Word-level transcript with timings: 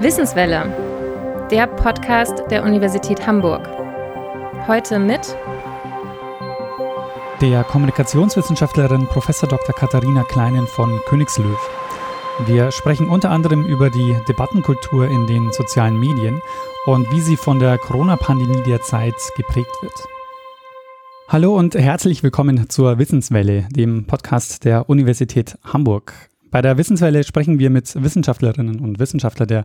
Wissenswelle, 0.00 1.46
der 1.50 1.66
Podcast 1.66 2.42
der 2.50 2.64
Universität 2.64 3.26
Hamburg. 3.26 3.66
Heute 4.66 4.98
mit 4.98 5.34
der 7.40 7.64
Kommunikationswissenschaftlerin 7.64 9.06
Prof. 9.06 9.26
Dr. 9.26 9.74
Katharina 9.74 10.22
Kleinen 10.24 10.66
von 10.66 11.00
Königslöw. 11.06 11.56
Wir 12.44 12.70
sprechen 12.72 13.08
unter 13.08 13.30
anderem 13.30 13.64
über 13.64 13.88
die 13.88 14.18
Debattenkultur 14.28 15.08
in 15.08 15.26
den 15.26 15.50
sozialen 15.52 15.98
Medien 15.98 16.42
und 16.84 17.10
wie 17.10 17.20
sie 17.20 17.38
von 17.38 17.58
der 17.58 17.78
Corona-Pandemie 17.78 18.62
derzeit 18.64 19.14
geprägt 19.34 19.74
wird. 19.80 19.94
Hallo 21.26 21.56
und 21.56 21.74
herzlich 21.74 22.22
willkommen 22.22 22.68
zur 22.68 22.98
Wissenswelle, 22.98 23.66
dem 23.70 24.04
Podcast 24.04 24.66
der 24.66 24.90
Universität 24.90 25.56
Hamburg. 25.64 26.31
Bei 26.52 26.60
der 26.60 26.76
Wissenswelle 26.76 27.24
sprechen 27.24 27.58
wir 27.58 27.70
mit 27.70 28.00
Wissenschaftlerinnen 28.00 28.78
und 28.78 29.00
Wissenschaftlern 29.00 29.48
der 29.48 29.64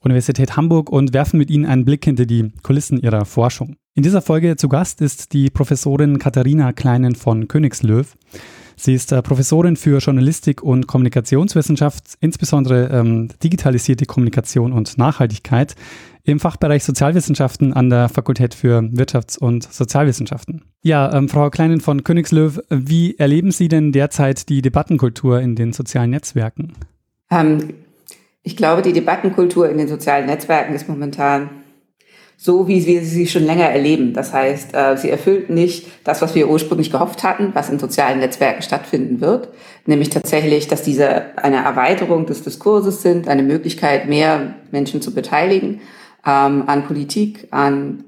Universität 0.00 0.56
Hamburg 0.56 0.90
und 0.90 1.12
werfen 1.12 1.36
mit 1.38 1.50
ihnen 1.50 1.66
einen 1.66 1.84
Blick 1.84 2.06
hinter 2.06 2.24
die 2.24 2.50
Kulissen 2.62 2.98
ihrer 2.98 3.26
Forschung. 3.26 3.76
In 3.94 4.02
dieser 4.02 4.22
Folge 4.22 4.56
zu 4.56 4.70
Gast 4.70 5.02
ist 5.02 5.34
die 5.34 5.50
Professorin 5.50 6.18
Katharina 6.18 6.72
Kleinen 6.72 7.14
von 7.14 7.46
Königslöw. 7.46 8.06
Sie 8.76 8.94
ist 8.94 9.12
äh, 9.12 9.20
Professorin 9.22 9.76
für 9.76 9.98
Journalistik 9.98 10.62
und 10.62 10.86
Kommunikationswissenschaft, 10.86 12.16
insbesondere 12.20 12.88
ähm, 12.88 13.28
digitalisierte 13.42 14.06
Kommunikation 14.06 14.72
und 14.72 14.96
Nachhaltigkeit 14.96 15.76
im 16.24 16.40
Fachbereich 16.40 16.84
Sozialwissenschaften 16.84 17.74
an 17.74 17.90
der 17.90 18.08
Fakultät 18.08 18.54
für 18.54 18.80
Wirtschafts- 18.80 19.38
und 19.38 19.70
Sozialwissenschaften. 19.70 20.62
Ja, 20.82 21.12
ähm, 21.12 21.28
Frau 21.28 21.50
Kleinen 21.50 21.80
von 21.80 22.02
Königslöw, 22.02 22.60
wie 22.70 23.18
erleben 23.18 23.50
Sie 23.50 23.68
denn 23.68 23.92
derzeit 23.92 24.48
die 24.48 24.62
Debattenkultur 24.62 25.40
in 25.40 25.54
den 25.54 25.72
sozialen 25.72 26.10
Netzwerken? 26.10 26.72
Ähm, 27.30 27.74
ich 28.42 28.56
glaube, 28.56 28.82
die 28.82 28.94
Debattenkultur 28.94 29.68
in 29.68 29.76
den 29.76 29.88
sozialen 29.88 30.26
Netzwerken 30.26 30.74
ist 30.74 30.88
momentan 30.88 31.50
so, 32.36 32.68
wie 32.68 32.84
wir 32.84 33.02
sie 33.02 33.26
schon 33.26 33.44
länger 33.44 33.66
erleben. 33.66 34.12
Das 34.12 34.32
heißt, 34.32 34.74
äh, 34.74 34.96
sie 34.96 35.10
erfüllt 35.10 35.50
nicht 35.50 35.86
das, 36.04 36.20
was 36.20 36.34
wir 36.34 36.48
ursprünglich 36.48 36.90
gehofft 36.90 37.22
hatten, 37.22 37.50
was 37.54 37.70
in 37.70 37.78
sozialen 37.78 38.18
Netzwerken 38.18 38.62
stattfinden 38.62 39.20
wird, 39.20 39.48
nämlich 39.86 40.10
tatsächlich, 40.10 40.68
dass 40.68 40.82
diese 40.82 41.38
eine 41.38 41.64
Erweiterung 41.64 42.26
des 42.26 42.42
Diskurses 42.42 43.02
sind, 43.02 43.28
eine 43.28 43.42
Möglichkeit, 43.42 44.08
mehr 44.08 44.56
Menschen 44.72 45.00
zu 45.00 45.14
beteiligen 45.14 45.80
ähm, 46.26 46.64
an 46.66 46.84
Politik, 46.86 47.48
an 47.50 48.04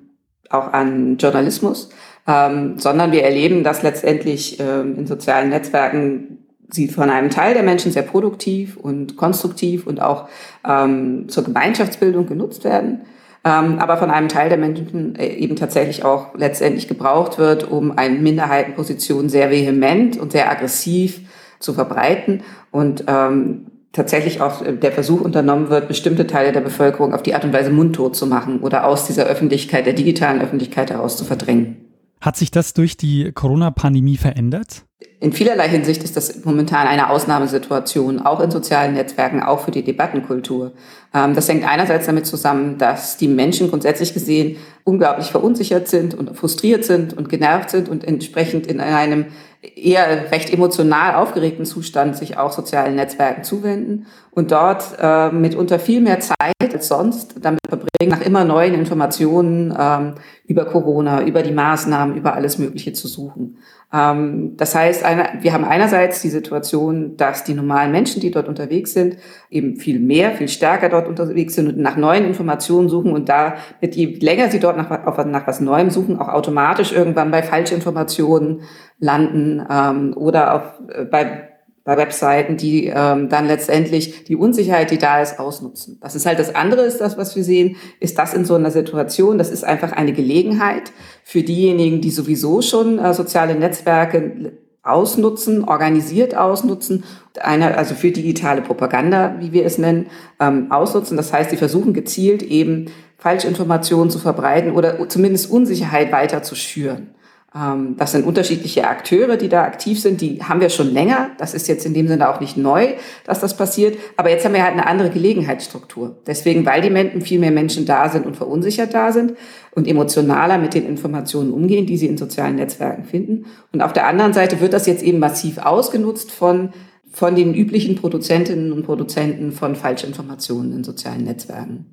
auch 0.48 0.72
an 0.72 1.16
Journalismus, 1.16 1.88
ähm, 2.26 2.78
sondern 2.78 3.12
wir 3.12 3.24
erleben, 3.24 3.64
dass 3.64 3.82
letztendlich 3.82 4.60
ähm, 4.60 4.96
in 4.96 5.06
sozialen 5.06 5.48
Netzwerken 5.50 6.38
sie 6.70 6.88
von 6.88 7.10
einem 7.10 7.30
Teil 7.30 7.54
der 7.54 7.62
Menschen 7.62 7.92
sehr 7.92 8.02
produktiv 8.02 8.76
und 8.76 9.16
konstruktiv 9.16 9.86
und 9.86 10.00
auch 10.00 10.28
ähm, 10.66 11.28
zur 11.28 11.44
Gemeinschaftsbildung 11.44 12.26
genutzt 12.26 12.64
werden 12.64 13.02
ähm, 13.46 13.78
aber 13.78 13.96
von 13.96 14.10
einem 14.10 14.28
Teil 14.28 14.48
der 14.48 14.58
Menschen 14.58 15.14
äh, 15.14 15.28
eben 15.28 15.54
tatsächlich 15.54 16.04
auch 16.04 16.34
letztendlich 16.34 16.88
gebraucht 16.88 17.38
wird, 17.38 17.70
um 17.70 17.96
eine 17.96 18.18
Minderheitenposition 18.18 19.28
sehr 19.28 19.52
vehement 19.52 20.18
und 20.18 20.32
sehr 20.32 20.50
aggressiv 20.50 21.20
zu 21.60 21.72
verbreiten. 21.72 22.42
Und 22.72 23.04
ähm, 23.06 23.66
tatsächlich 23.96 24.40
auch 24.40 24.62
der 24.64 24.92
Versuch 24.92 25.20
unternommen 25.20 25.68
wird, 25.68 25.88
bestimmte 25.88 26.26
Teile 26.26 26.52
der 26.52 26.60
Bevölkerung 26.60 27.12
auf 27.12 27.22
die 27.22 27.34
Art 27.34 27.44
und 27.44 27.52
Weise 27.52 27.70
mundtot 27.70 28.14
zu 28.14 28.26
machen 28.26 28.60
oder 28.60 28.86
aus 28.86 29.06
dieser 29.06 29.24
Öffentlichkeit, 29.24 29.86
der 29.86 29.94
digitalen 29.94 30.40
Öffentlichkeit 30.40 30.90
heraus 30.90 31.16
zu 31.16 31.24
verdrängen. 31.24 31.76
Hat 32.20 32.36
sich 32.36 32.50
das 32.50 32.72
durch 32.72 32.96
die 32.96 33.32
Corona-Pandemie 33.32 34.16
verändert? 34.16 34.85
In 35.20 35.32
vielerlei 35.32 35.68
Hinsicht 35.68 36.02
ist 36.04 36.16
das 36.16 36.44
momentan 36.46 36.86
eine 36.86 37.10
Ausnahmesituation, 37.10 38.20
auch 38.20 38.40
in 38.40 38.50
sozialen 38.50 38.94
Netzwerken, 38.94 39.42
auch 39.42 39.60
für 39.60 39.70
die 39.70 39.84
Debattenkultur. 39.84 40.72
Ähm, 41.12 41.34
das 41.34 41.48
hängt 41.48 41.68
einerseits 41.68 42.06
damit 42.06 42.24
zusammen, 42.24 42.78
dass 42.78 43.18
die 43.18 43.28
Menschen 43.28 43.68
grundsätzlich 43.68 44.14
gesehen 44.14 44.56
unglaublich 44.84 45.26
verunsichert 45.26 45.88
sind 45.88 46.14
und 46.14 46.34
frustriert 46.34 46.84
sind 46.84 47.12
und 47.12 47.28
genervt 47.28 47.70
sind 47.70 47.90
und 47.90 48.04
entsprechend 48.04 48.66
in 48.66 48.80
einem 48.80 49.26
eher 49.74 50.30
recht 50.30 50.50
emotional 50.50 51.16
aufgeregten 51.16 51.66
Zustand 51.66 52.16
sich 52.16 52.38
auch 52.38 52.52
sozialen 52.52 52.94
Netzwerken 52.94 53.42
zuwenden 53.42 54.06
und 54.30 54.52
dort 54.52 54.96
äh, 54.98 55.30
mitunter 55.30 55.78
viel 55.78 56.00
mehr 56.00 56.20
Zeit 56.20 56.36
als 56.72 56.88
sonst 56.88 57.36
damit 57.40 57.60
verbringen, 57.68 58.10
nach 58.10 58.20
immer 58.20 58.44
neuen 58.44 58.74
Informationen 58.74 59.74
ähm, 59.78 60.14
über 60.46 60.66
Corona, 60.66 61.22
über 61.22 61.42
die 61.42 61.52
Maßnahmen, 61.52 62.16
über 62.16 62.34
alles 62.34 62.58
Mögliche 62.58 62.92
zu 62.92 63.08
suchen. 63.08 63.58
Ähm, 63.92 64.56
das 64.56 64.74
heißt, 64.74 65.04
wir 65.40 65.52
haben 65.52 65.64
einerseits 65.64 66.20
die 66.22 66.28
Situation, 66.28 67.16
dass 67.16 67.44
die 67.44 67.54
normalen 67.54 67.92
Menschen, 67.92 68.20
die 68.20 68.30
dort 68.30 68.48
unterwegs 68.48 68.92
sind, 68.92 69.16
eben 69.50 69.76
viel 69.76 70.00
mehr, 70.00 70.32
viel 70.32 70.48
stärker 70.48 70.88
dort 70.88 71.06
unterwegs 71.08 71.54
sind 71.54 71.68
und 71.68 71.78
nach 71.78 71.96
neuen 71.96 72.24
Informationen 72.24 72.88
suchen 72.88 73.12
und 73.12 73.28
da 73.28 73.56
mit 73.80 73.94
je 73.94 74.18
länger 74.18 74.50
sie 74.50 74.60
dort 74.60 74.76
nach, 74.76 75.24
nach 75.26 75.46
was 75.46 75.60
Neuem 75.60 75.90
suchen, 75.90 76.18
auch 76.18 76.28
automatisch 76.28 76.92
irgendwann 76.92 77.30
bei 77.30 77.42
Falschinformationen 77.42 78.62
landen 78.98 79.64
ähm, 79.70 80.14
oder 80.16 80.54
auf, 80.54 80.62
äh, 80.88 81.04
bei 81.04 81.55
bei 81.86 81.96
Webseiten, 81.96 82.56
die 82.56 82.86
ähm, 82.88 83.28
dann 83.28 83.46
letztendlich 83.46 84.24
die 84.24 84.34
Unsicherheit, 84.34 84.90
die 84.90 84.98
da 84.98 85.22
ist, 85.22 85.38
ausnutzen. 85.38 85.98
Das 86.02 86.16
ist 86.16 86.26
halt 86.26 86.40
das 86.40 86.52
andere, 86.54 86.82
ist 86.82 87.00
das, 87.00 87.16
was 87.16 87.36
wir 87.36 87.44
sehen, 87.44 87.76
ist 88.00 88.18
das 88.18 88.34
in 88.34 88.44
so 88.44 88.56
einer 88.56 88.72
Situation, 88.72 89.38
das 89.38 89.50
ist 89.50 89.64
einfach 89.64 89.92
eine 89.92 90.12
Gelegenheit 90.12 90.90
für 91.22 91.44
diejenigen, 91.44 92.00
die 92.00 92.10
sowieso 92.10 92.60
schon 92.60 92.98
äh, 92.98 93.14
soziale 93.14 93.54
Netzwerke 93.54 94.52
ausnutzen, 94.82 95.62
organisiert 95.62 96.36
ausnutzen, 96.36 97.04
eine, 97.40 97.78
also 97.78 97.94
für 97.94 98.10
digitale 98.10 98.62
Propaganda, 98.62 99.36
wie 99.38 99.52
wir 99.52 99.64
es 99.64 99.78
nennen, 99.78 100.08
ähm, 100.40 100.72
ausnutzen. 100.72 101.16
Das 101.16 101.32
heißt, 101.32 101.50
sie 101.50 101.56
versuchen 101.56 101.94
gezielt 101.94 102.42
eben 102.42 102.86
Falschinformationen 103.16 104.10
zu 104.10 104.18
verbreiten 104.18 104.72
oder 104.72 105.08
zumindest 105.08 105.52
Unsicherheit 105.52 106.10
weiter 106.10 106.42
zu 106.42 106.56
schüren. 106.56 107.14
Ähm, 107.56 107.96
das 107.96 108.12
sind 108.12 108.26
unterschiedliche 108.26 108.86
Akteure, 108.86 109.36
die 109.36 109.48
da 109.48 109.62
aktiv 109.62 110.00
sind. 110.00 110.20
Die 110.20 110.42
haben 110.42 110.60
wir 110.60 110.68
schon 110.68 110.92
länger. 110.92 111.30
Das 111.38 111.54
ist 111.54 111.68
jetzt 111.68 111.86
in 111.86 111.94
dem 111.94 112.08
Sinne 112.08 112.28
auch 112.28 112.40
nicht 112.40 112.56
neu, 112.56 112.94
dass 113.24 113.40
das 113.40 113.56
passiert. 113.56 113.96
Aber 114.16 114.30
jetzt 114.30 114.44
haben 114.44 114.54
wir 114.54 114.62
halt 114.62 114.74
eine 114.74 114.86
andere 114.86 115.10
Gelegenheitsstruktur. 115.10 116.18
Deswegen, 116.26 116.66
weil 116.66 116.82
die 116.82 116.90
Menschen, 116.90 117.22
viel 117.22 117.38
mehr 117.38 117.50
Menschen 117.50 117.86
da 117.86 118.08
sind 118.08 118.26
und 118.26 118.36
verunsichert 118.36 118.92
da 118.92 119.12
sind 119.12 119.34
und 119.72 119.88
emotionaler 119.88 120.58
mit 120.58 120.74
den 120.74 120.86
Informationen 120.86 121.52
umgehen, 121.52 121.86
die 121.86 121.96
sie 121.96 122.06
in 122.06 122.18
sozialen 122.18 122.56
Netzwerken 122.56 123.04
finden. 123.04 123.46
Und 123.72 123.82
auf 123.82 123.92
der 123.92 124.06
anderen 124.06 124.32
Seite 124.32 124.60
wird 124.60 124.72
das 124.72 124.86
jetzt 124.86 125.02
eben 125.02 125.18
massiv 125.18 125.58
ausgenutzt 125.58 126.30
von 126.30 126.70
von 127.08 127.34
den 127.34 127.54
üblichen 127.54 127.94
Produzentinnen 127.94 128.72
und 128.72 128.82
Produzenten 128.82 129.50
von 129.50 129.74
Falschinformationen 129.74 130.74
in 130.74 130.84
sozialen 130.84 131.24
Netzwerken. 131.24 131.86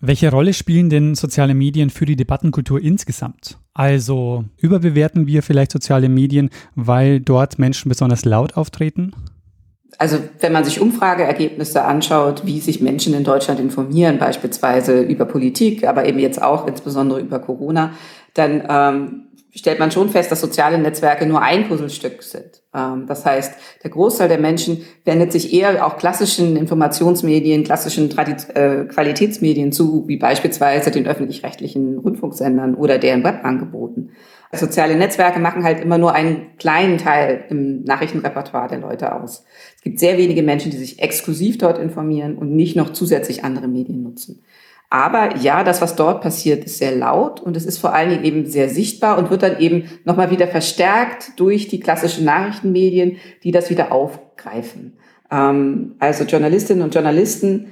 Welche 0.00 0.30
Rolle 0.30 0.52
spielen 0.52 0.88
denn 0.88 1.16
soziale 1.16 1.52
Medien 1.52 1.90
für 1.90 2.06
die 2.06 2.14
Debattenkultur 2.14 2.80
insgesamt? 2.80 3.58
Also 3.74 4.44
überbewerten 4.58 5.26
wir 5.26 5.42
vielleicht 5.42 5.72
soziale 5.72 6.08
Medien, 6.08 6.50
weil 6.74 7.20
dort 7.20 7.58
Menschen 7.58 7.88
besonders 7.88 8.24
laut 8.24 8.56
auftreten? 8.56 9.12
Also 9.98 10.18
wenn 10.40 10.52
man 10.52 10.64
sich 10.64 10.80
Umfrageergebnisse 10.80 11.84
anschaut, 11.84 12.46
wie 12.46 12.60
sich 12.60 12.80
Menschen 12.80 13.14
in 13.14 13.24
Deutschland 13.24 13.60
informieren, 13.60 14.18
beispielsweise 14.18 15.00
über 15.00 15.24
Politik, 15.26 15.86
aber 15.86 16.06
eben 16.06 16.18
jetzt 16.18 16.40
auch 16.42 16.66
insbesondere 16.66 17.20
über 17.20 17.38
Corona, 17.38 17.92
dann 18.34 18.62
ähm, 18.68 19.26
stellt 19.54 19.78
man 19.78 19.90
schon 19.90 20.08
fest, 20.08 20.32
dass 20.32 20.40
soziale 20.40 20.78
Netzwerke 20.78 21.26
nur 21.26 21.42
ein 21.42 21.68
Puzzlestück 21.68 22.22
sind. 22.22 22.62
Ähm, 22.74 23.06
das 23.06 23.24
heißt, 23.26 23.54
der 23.82 23.90
Großteil 23.90 24.28
der 24.28 24.38
Menschen 24.38 24.84
wendet 25.04 25.32
sich 25.32 25.52
eher 25.52 25.86
auch 25.86 25.98
klassischen 25.98 26.56
Informationsmedien, 26.56 27.64
klassischen 27.64 28.10
äh, 28.16 28.84
Qualitätsmedien 28.86 29.72
zu, 29.72 30.08
wie 30.08 30.16
beispielsweise 30.16 30.90
den 30.90 31.06
öffentlich-rechtlichen 31.06 31.98
Rundfunksendern 31.98 32.74
oder 32.74 32.98
deren 32.98 33.22
Webangeboten. 33.24 34.10
Soziale 34.54 34.96
Netzwerke 34.96 35.40
machen 35.40 35.64
halt 35.64 35.80
immer 35.80 35.96
nur 35.96 36.12
einen 36.12 36.58
kleinen 36.58 36.98
Teil 36.98 37.44
im 37.48 37.84
Nachrichtenrepertoire 37.84 38.68
der 38.68 38.80
Leute 38.80 39.14
aus. 39.14 39.44
Es 39.76 39.82
gibt 39.82 39.98
sehr 39.98 40.18
wenige 40.18 40.42
Menschen, 40.42 40.70
die 40.70 40.76
sich 40.76 40.98
exklusiv 40.98 41.56
dort 41.56 41.78
informieren 41.78 42.36
und 42.36 42.54
nicht 42.54 42.76
noch 42.76 42.92
zusätzlich 42.92 43.44
andere 43.44 43.66
Medien 43.66 44.02
nutzen. 44.02 44.44
Aber 44.92 45.38
ja, 45.38 45.64
das, 45.64 45.80
was 45.80 45.96
dort 45.96 46.20
passiert, 46.20 46.64
ist 46.64 46.76
sehr 46.76 46.94
laut 46.94 47.40
und 47.40 47.56
es 47.56 47.64
ist 47.64 47.78
vor 47.78 47.94
allen 47.94 48.10
Dingen 48.10 48.24
eben 48.24 48.44
sehr 48.44 48.68
sichtbar 48.68 49.16
und 49.16 49.30
wird 49.30 49.42
dann 49.42 49.58
eben 49.58 49.84
nochmal 50.04 50.30
wieder 50.30 50.46
verstärkt 50.46 51.40
durch 51.40 51.66
die 51.66 51.80
klassischen 51.80 52.26
Nachrichtenmedien, 52.26 53.16
die 53.42 53.52
das 53.52 53.70
wieder 53.70 53.90
aufgreifen. 53.90 54.98
Ähm, 55.30 55.94
also 55.98 56.24
Journalistinnen 56.24 56.84
und 56.84 56.94
Journalisten 56.94 57.68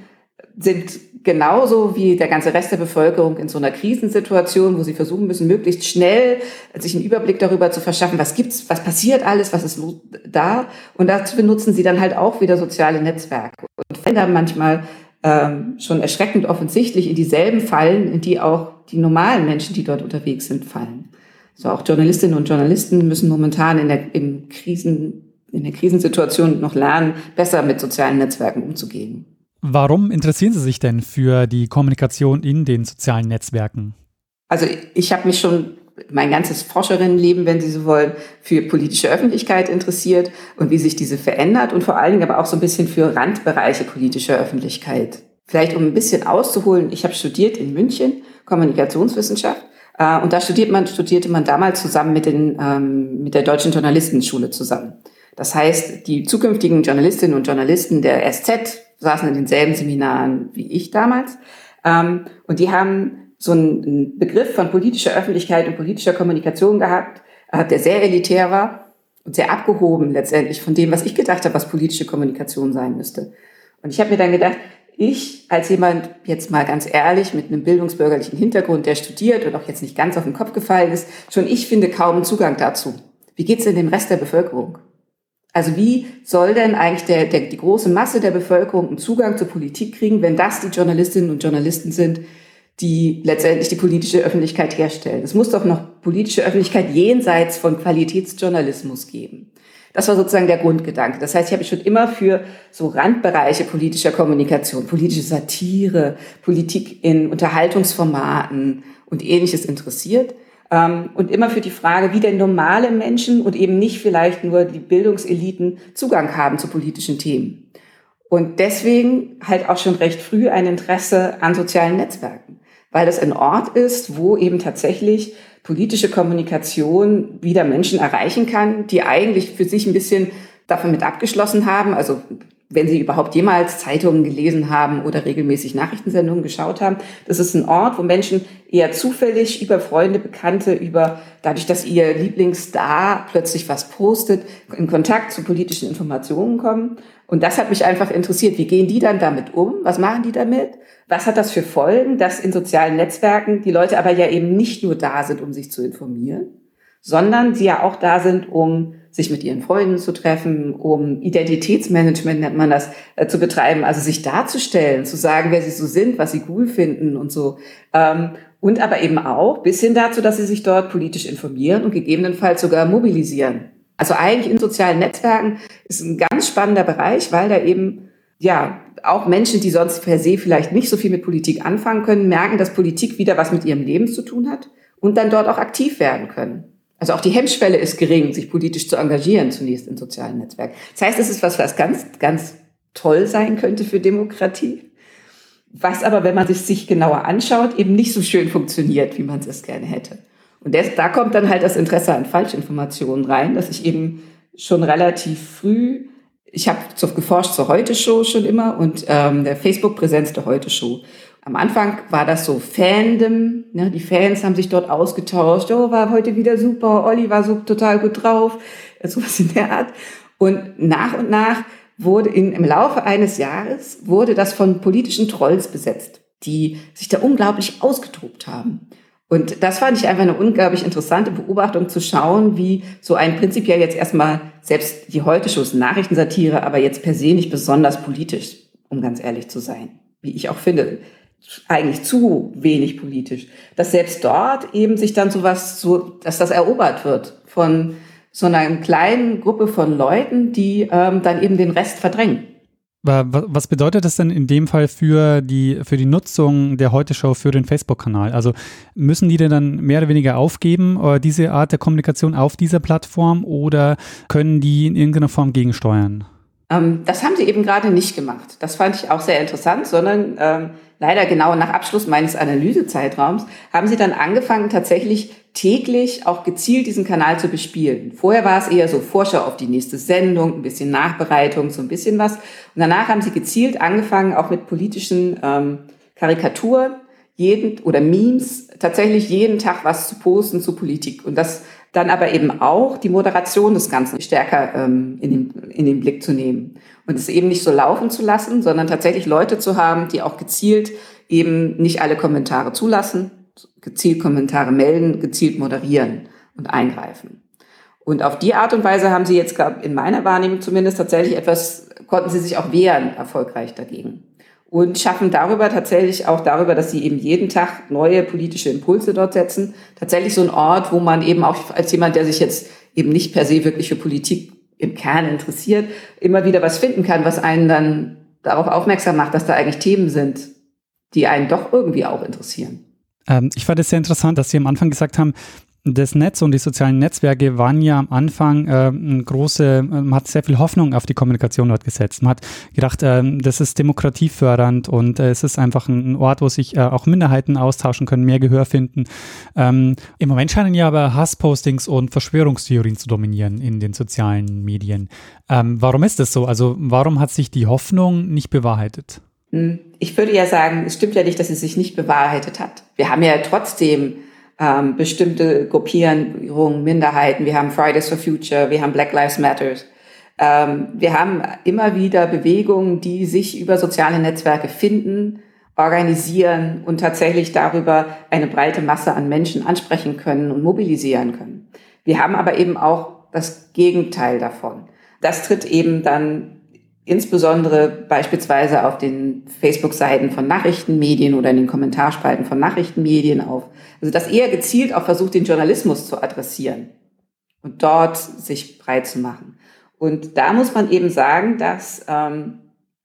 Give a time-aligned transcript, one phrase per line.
[0.57, 5.27] sind genauso wie der ganze Rest der Bevölkerung in so einer Krisensituation, wo sie versuchen
[5.27, 6.37] müssen, möglichst schnell
[6.73, 9.79] sich einen Überblick darüber zu verschaffen, was gibt's, was passiert alles, was ist
[10.25, 10.65] da.
[10.95, 14.85] Und dazu benutzen sie dann halt auch wieder soziale Netzwerke und fallen da manchmal
[15.23, 20.01] ähm, schon erschreckend offensichtlich in dieselben Fallen, in die auch die normalen Menschen, die dort
[20.01, 21.09] unterwegs sind, fallen.
[21.55, 26.75] So auch Journalistinnen und Journalisten müssen momentan in der, im Krisen in der Krisensituation noch
[26.75, 29.25] lernen, besser mit sozialen Netzwerken umzugehen.
[29.61, 33.93] Warum interessieren Sie sich denn für die Kommunikation in den sozialen Netzwerken?
[34.47, 34.65] Also
[34.95, 35.77] ich habe mich schon
[36.09, 41.17] mein ganzes Forscherinnenleben, wenn Sie so wollen, für politische Öffentlichkeit interessiert und wie sich diese
[41.17, 45.19] verändert und vor allen Dingen aber auch so ein bisschen für Randbereiche politischer Öffentlichkeit.
[45.45, 49.65] Vielleicht um ein bisschen auszuholen, ich habe studiert in München Kommunikationswissenschaft
[49.97, 53.71] äh, und da studiert man, studierte man damals zusammen mit, den, ähm, mit der Deutschen
[53.71, 54.93] Journalistenschule zusammen.
[55.35, 60.91] Das heißt, die zukünftigen Journalistinnen und Journalisten der SZ saßen in denselben Seminaren wie ich
[60.91, 61.37] damals.
[61.83, 67.65] Ähm, und die haben so einen Begriff von politischer Öffentlichkeit und politischer Kommunikation gehabt, äh,
[67.65, 68.93] der sehr elitär war
[69.23, 73.33] und sehr abgehoben letztendlich von dem, was ich gedacht habe, was politische Kommunikation sein müsste.
[73.81, 74.57] Und ich habe mir dann gedacht,
[74.95, 79.67] ich als jemand, jetzt mal ganz ehrlich, mit einem bildungsbürgerlichen Hintergrund, der studiert und auch
[79.67, 82.93] jetzt nicht ganz auf den Kopf gefallen ist, schon ich finde kaum Zugang dazu.
[83.35, 84.77] Wie geht's denn dem Rest der Bevölkerung?
[85.51, 89.47] Also wie soll denn eigentlich der, der, die große Masse der Bevölkerung einen Zugang zur
[89.47, 92.21] Politik kriegen, wenn das die Journalistinnen und Journalisten sind,
[92.79, 95.23] die letztendlich die politische Öffentlichkeit herstellen?
[95.23, 99.51] Es muss doch noch politische Öffentlichkeit jenseits von Qualitätsjournalismus geben.
[99.93, 101.19] Das war sozusagen der Grundgedanke.
[101.19, 107.03] Das heißt, ich habe mich schon immer für so Randbereiche politischer Kommunikation, politische Satire, Politik
[107.03, 110.33] in Unterhaltungsformaten und ähnliches interessiert.
[110.71, 114.63] Ähm, und immer für die Frage, wie denn normale Menschen und eben nicht vielleicht nur
[114.63, 117.69] die Bildungseliten Zugang haben zu politischen Themen.
[118.29, 122.60] Und deswegen halt auch schon recht früh ein Interesse an sozialen Netzwerken,
[122.91, 125.33] weil das ein Ort ist, wo eben tatsächlich
[125.63, 130.31] politische Kommunikation wieder Menschen erreichen kann, die eigentlich für sich ein bisschen
[130.67, 132.21] davon mit abgeschlossen haben, also
[132.73, 136.97] wenn Sie überhaupt jemals Zeitungen gelesen haben oder regelmäßig Nachrichtensendungen geschaut haben.
[137.27, 142.13] Das ist ein Ort, wo Menschen eher zufällig über Freunde, Bekannte, über dadurch, dass ihr
[142.13, 144.43] Lieblingsstar plötzlich was postet,
[144.77, 146.97] in Kontakt zu politischen Informationen kommen.
[147.31, 148.57] Und das hat mich einfach interessiert.
[148.57, 149.75] Wie gehen die dann damit um?
[149.83, 150.71] Was machen die damit?
[151.07, 154.83] Was hat das für Folgen, dass in sozialen Netzwerken die Leute aber ja eben nicht
[154.83, 156.47] nur da sind, um sich zu informieren,
[156.99, 162.41] sondern sie ja auch da sind, um sich mit ihren Freunden zu treffen, um Identitätsmanagement
[162.41, 166.17] nennt man das, äh, zu betreiben, also sich darzustellen, zu sagen, wer sie so sind,
[166.17, 167.59] was sie cool finden und so.
[167.93, 171.91] Ähm, und aber eben auch bis hin dazu, dass sie sich dort politisch informieren und
[171.91, 173.71] gegebenenfalls sogar mobilisieren.
[174.01, 178.09] Also eigentlich in sozialen Netzwerken ist ein ganz spannender Bereich, weil da eben
[178.39, 182.27] ja auch Menschen, die sonst per se vielleicht nicht so viel mit Politik anfangen können,
[182.27, 185.59] merken, dass Politik wieder was mit ihrem Leben zu tun hat und dann dort auch
[185.59, 186.63] aktiv werden können.
[186.97, 190.73] Also auch die Hemmschwelle ist gering, sich politisch zu engagieren, zunächst in sozialen Netzwerken.
[190.93, 192.55] Das heißt, es ist was, was ganz, ganz
[192.95, 194.81] toll sein könnte für Demokratie,
[195.71, 199.41] was aber, wenn man es sich genauer anschaut, eben nicht so schön funktioniert, wie man
[199.41, 200.17] es gerne hätte.
[200.63, 204.23] Und das, da kommt dann halt das Interesse an Falschinformationen rein, dass ich eben
[204.55, 206.07] schon relativ früh,
[206.45, 206.79] ich habe
[207.15, 211.01] geforscht zur Heute-Show schon immer und ähm, der Facebook-Präsenz der Heute-Show.
[211.43, 213.89] Am Anfang war das so Fandom, ne?
[213.89, 217.97] die Fans haben sich dort ausgetauscht, oh, war heute wieder super, Olli war so total
[217.99, 218.59] gut drauf,
[219.03, 219.87] sowas in der Art.
[220.37, 221.63] Und nach und nach
[221.97, 227.19] wurde in, im Laufe eines Jahres wurde das von politischen Trolls besetzt, die sich da
[227.19, 228.89] unglaublich ausgetobt haben.
[229.31, 233.79] Und das fand ich einfach eine unglaublich interessante Beobachtung zu schauen, wie so ein prinzipiell
[233.79, 238.57] jetzt erstmal selbst die heute Shows Nachrichtensatire, aber jetzt per se nicht besonders politisch,
[238.89, 239.87] um ganz ehrlich zu sein,
[240.21, 240.97] wie ich auch finde
[241.69, 247.05] eigentlich zu wenig politisch, dass selbst dort eben sich dann sowas so, dass das erobert
[247.05, 247.95] wird von
[248.33, 252.50] so einer kleinen Gruppe von Leuten, die ähm, dann eben den Rest verdrängen.
[253.03, 257.49] Was bedeutet das denn in dem Fall für die, für die Nutzung der Heute-Show für
[257.49, 258.31] den Facebook-Kanal?
[258.31, 258.53] Also
[258.93, 262.79] müssen die denn dann mehr oder weniger aufgeben, äh, diese Art der Kommunikation auf dieser
[262.79, 266.25] Plattform oder können die in irgendeiner Form gegensteuern?
[266.69, 268.57] Ähm, das haben sie eben gerade nicht gemacht.
[268.59, 270.69] Das fand ich auch sehr interessant, sondern ähm,
[271.01, 277.03] leider genau nach Abschluss meines Analysezeitraums, haben sie dann angefangen, tatsächlich täglich auch gezielt diesen
[277.03, 278.13] Kanal zu bespielen.
[278.13, 281.87] Vorher war es eher so Vorschau auf die nächste Sendung, ein bisschen Nachbereitung, so ein
[281.87, 282.33] bisschen was.
[282.35, 282.41] Und
[282.75, 285.79] danach haben sie gezielt angefangen, auch mit politischen ähm,
[286.15, 286.93] Karikaturen
[287.35, 291.25] jeden oder Memes tatsächlich jeden Tag was zu posten zu Politik.
[291.25, 295.85] Und das dann aber eben auch die Moderation des Ganzen stärker ähm, in, den, in
[295.85, 299.59] den Blick zu nehmen und es eben nicht so laufen zu lassen, sondern tatsächlich Leute
[299.59, 300.91] zu haben, die auch gezielt
[301.27, 303.31] eben nicht alle Kommentare zulassen,
[303.81, 307.43] gezielt Kommentare melden, gezielt moderieren und eingreifen.
[308.03, 311.89] Und auf die Art und Weise haben sie jetzt, in meiner Wahrnehmung zumindest tatsächlich etwas,
[312.07, 314.30] konnten sie sich auch wehren erfolgreich dagegen
[314.71, 319.33] und schaffen darüber tatsächlich auch darüber, dass sie eben jeden Tag neue politische Impulse dort
[319.33, 323.09] setzen, tatsächlich so ein Ort, wo man eben auch als jemand, der sich jetzt eben
[323.09, 325.89] nicht per se wirklich für Politik im Kern interessiert,
[326.21, 330.09] immer wieder was finden kann, was einen dann darauf aufmerksam macht, dass da eigentlich Themen
[330.09, 330.39] sind,
[331.15, 332.85] die einen doch irgendwie auch interessieren.
[333.27, 335.33] Ähm, ich fand es sehr interessant, dass Sie am Anfang gesagt haben,
[335.83, 340.27] das Netz und die sozialen Netzwerke waren ja am Anfang äh, eine große, man hat
[340.27, 342.21] sehr viel Hoffnung auf die Kommunikation dort gesetzt.
[342.21, 342.41] Man hat
[342.73, 346.81] gedacht, äh, das ist demokratiefördernd und äh, es ist einfach ein, Ort, wo sich äh,
[346.81, 349.05] auch Minderheiten austauschen können, mehr Gehör finden.
[349.55, 355.09] Ähm, Im Moment scheinen ja aber Hasspostings und Verschwörungstheorien zu dominieren in den sozialen Medien.
[355.49, 356.45] Ähm, warum ist das so?
[356.45, 359.21] Also warum hat sich die Hoffnung nicht bewahrheitet?
[359.49, 362.83] Hm, ich würde ja sagen, es stimmt ja nicht, dass sie sich nicht bewahrheitet hat.
[362.95, 364.13] Wir haben ja trotzdem
[364.59, 367.45] ähm, bestimmte Gruppierungen, Minderheiten.
[367.45, 369.73] Wir haben Fridays for Future, wir haben Black Lives Matter.
[370.37, 375.41] Ähm, wir haben immer wieder Bewegungen, die sich über soziale Netzwerke finden,
[375.75, 381.69] organisieren und tatsächlich darüber eine breite Masse an Menschen ansprechen können und mobilisieren können.
[382.03, 384.83] Wir haben aber eben auch das Gegenteil davon.
[385.21, 386.60] Das tritt eben dann
[387.05, 393.63] insbesondere beispielsweise auf den Facebook-Seiten von Nachrichtenmedien oder in den Kommentarspalten von Nachrichtenmedien auf.
[394.01, 396.89] Also das eher gezielt auch versucht, den Journalismus zu adressieren
[397.63, 399.57] und dort sich breit zu machen.
[399.97, 402.59] Und da muss man eben sagen, dass ähm,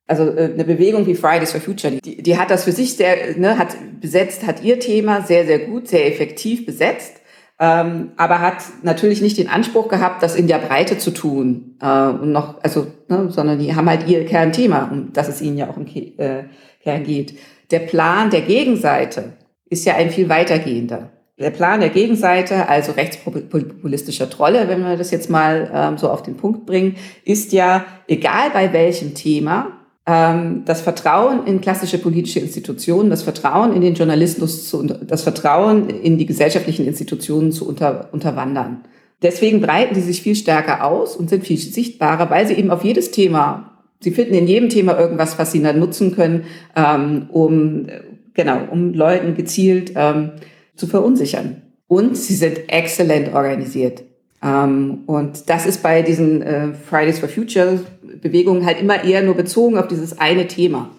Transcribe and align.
also 0.07 0.23
äh, 0.23 0.51
eine 0.53 0.63
Bewegung 0.63 1.05
wie 1.05 1.15
Fridays 1.15 1.51
for 1.51 1.61
Future, 1.61 1.93
die, 1.93 2.23
die 2.23 2.37
hat 2.37 2.49
das 2.49 2.63
für 2.63 2.71
sich 2.71 2.95
sehr, 2.95 3.37
ne, 3.37 3.57
hat 3.57 3.75
besetzt, 3.99 4.45
hat 4.45 4.63
ihr 4.63 4.79
Thema 4.79 5.21
sehr, 5.21 5.45
sehr 5.45 5.59
gut, 5.59 5.87
sehr 5.87 6.07
effektiv 6.07 6.65
besetzt 6.65 7.16
ähm, 7.59 8.11
aber 8.17 8.39
hat 8.41 8.57
natürlich 8.83 9.21
nicht 9.21 9.37
den 9.37 9.49
Anspruch 9.49 9.87
gehabt, 9.87 10.21
das 10.21 10.35
in 10.35 10.47
der 10.47 10.59
Breite 10.59 10.97
zu 10.97 11.11
tun 11.11 11.77
äh, 11.81 12.07
und 12.07 12.31
noch, 12.31 12.61
also, 12.61 12.87
ne, 13.07 13.29
sondern 13.31 13.57
die 13.57 13.75
haben 13.75 13.89
halt 13.89 14.07
ihr 14.07 14.25
Kernthema, 14.25 14.89
um 14.91 15.11
das 15.13 15.27
es 15.27 15.41
ihnen 15.41 15.57
ja 15.57 15.69
auch 15.69 15.77
im 15.77 15.87
äh, 15.87 16.43
Kern 16.83 17.03
geht. 17.03 17.37
Der 17.71 17.79
Plan 17.79 18.29
der 18.29 18.41
Gegenseite 18.41 19.33
ist 19.69 19.85
ja 19.85 19.95
ein 19.95 20.11
viel 20.11 20.29
weitergehender. 20.29 21.09
Der 21.39 21.51
Plan 21.51 21.79
der 21.79 21.89
Gegenseite, 21.89 22.67
also 22.67 22.93
rechtspopulistischer 22.93 24.29
Trolle, 24.29 24.67
wenn 24.67 24.81
wir 24.81 24.97
das 24.97 25.11
jetzt 25.11 25.29
mal 25.29 25.69
ähm, 25.73 25.97
so 25.97 26.09
auf 26.09 26.23
den 26.23 26.35
Punkt 26.35 26.65
bringen, 26.65 26.95
ist 27.25 27.51
ja, 27.53 27.85
egal 28.07 28.49
bei 28.51 28.73
welchem 28.73 29.13
Thema, 29.13 29.76
das 30.07 30.79
Vertrauen 30.79 31.45
in 31.45 31.59
klassische 31.59 31.97
politische 31.97 32.39
Institutionen, 32.39 33.09
das 33.09 33.23
Vertrauen 33.23 33.73
in 33.73 33.81
den 33.81 33.93
Journalismus, 33.93 34.69
zu, 34.69 34.81
das 34.83 35.23
Vertrauen 35.23 35.89
in 35.89 36.17
die 36.17 36.25
gesellschaftlichen 36.25 36.87
Institutionen 36.87 37.51
zu 37.51 37.67
unter, 37.67 38.07
unterwandern. 38.13 38.85
Deswegen 39.21 39.59
breiten 39.59 39.95
sie 39.95 40.01
sich 40.01 40.21
viel 40.21 40.35
stärker 40.35 40.85
aus 40.85 41.17
und 41.17 41.29
sind 41.29 41.43
viel 41.45 41.57
sichtbarer, 41.57 42.29
weil 42.29 42.47
sie 42.47 42.53
eben 42.53 42.71
auf 42.71 42.85
jedes 42.85 43.11
Thema, 43.11 43.83
sie 43.99 44.11
finden 44.11 44.35
in 44.35 44.47
jedem 44.47 44.69
Thema 44.69 44.97
irgendwas, 44.97 45.37
was 45.39 45.51
sie 45.51 45.61
dann 45.61 45.77
nutzen 45.77 46.15
können, 46.15 46.45
ähm, 46.77 47.27
um, 47.29 47.87
genau, 48.33 48.61
um 48.71 48.93
Leuten 48.93 49.35
gezielt 49.35 49.91
ähm, 49.95 50.31
zu 50.77 50.87
verunsichern. 50.87 51.63
Und 51.87 52.15
sie 52.15 52.35
sind 52.35 52.69
exzellent 52.69 53.33
organisiert. 53.33 54.05
Ähm, 54.41 54.99
und 55.05 55.49
das 55.49 55.65
ist 55.65 55.81
bei 55.81 56.01
diesen 56.01 56.41
äh, 56.41 56.73
Fridays 56.73 57.19
for 57.19 57.29
Future 57.29 57.79
Bewegungen 58.21 58.65
halt 58.65 58.79
immer 58.79 59.03
eher 59.03 59.23
nur 59.23 59.35
bezogen 59.35 59.77
auf 59.77 59.87
dieses 59.87 60.17
eine 60.19 60.47
Thema 60.47 60.89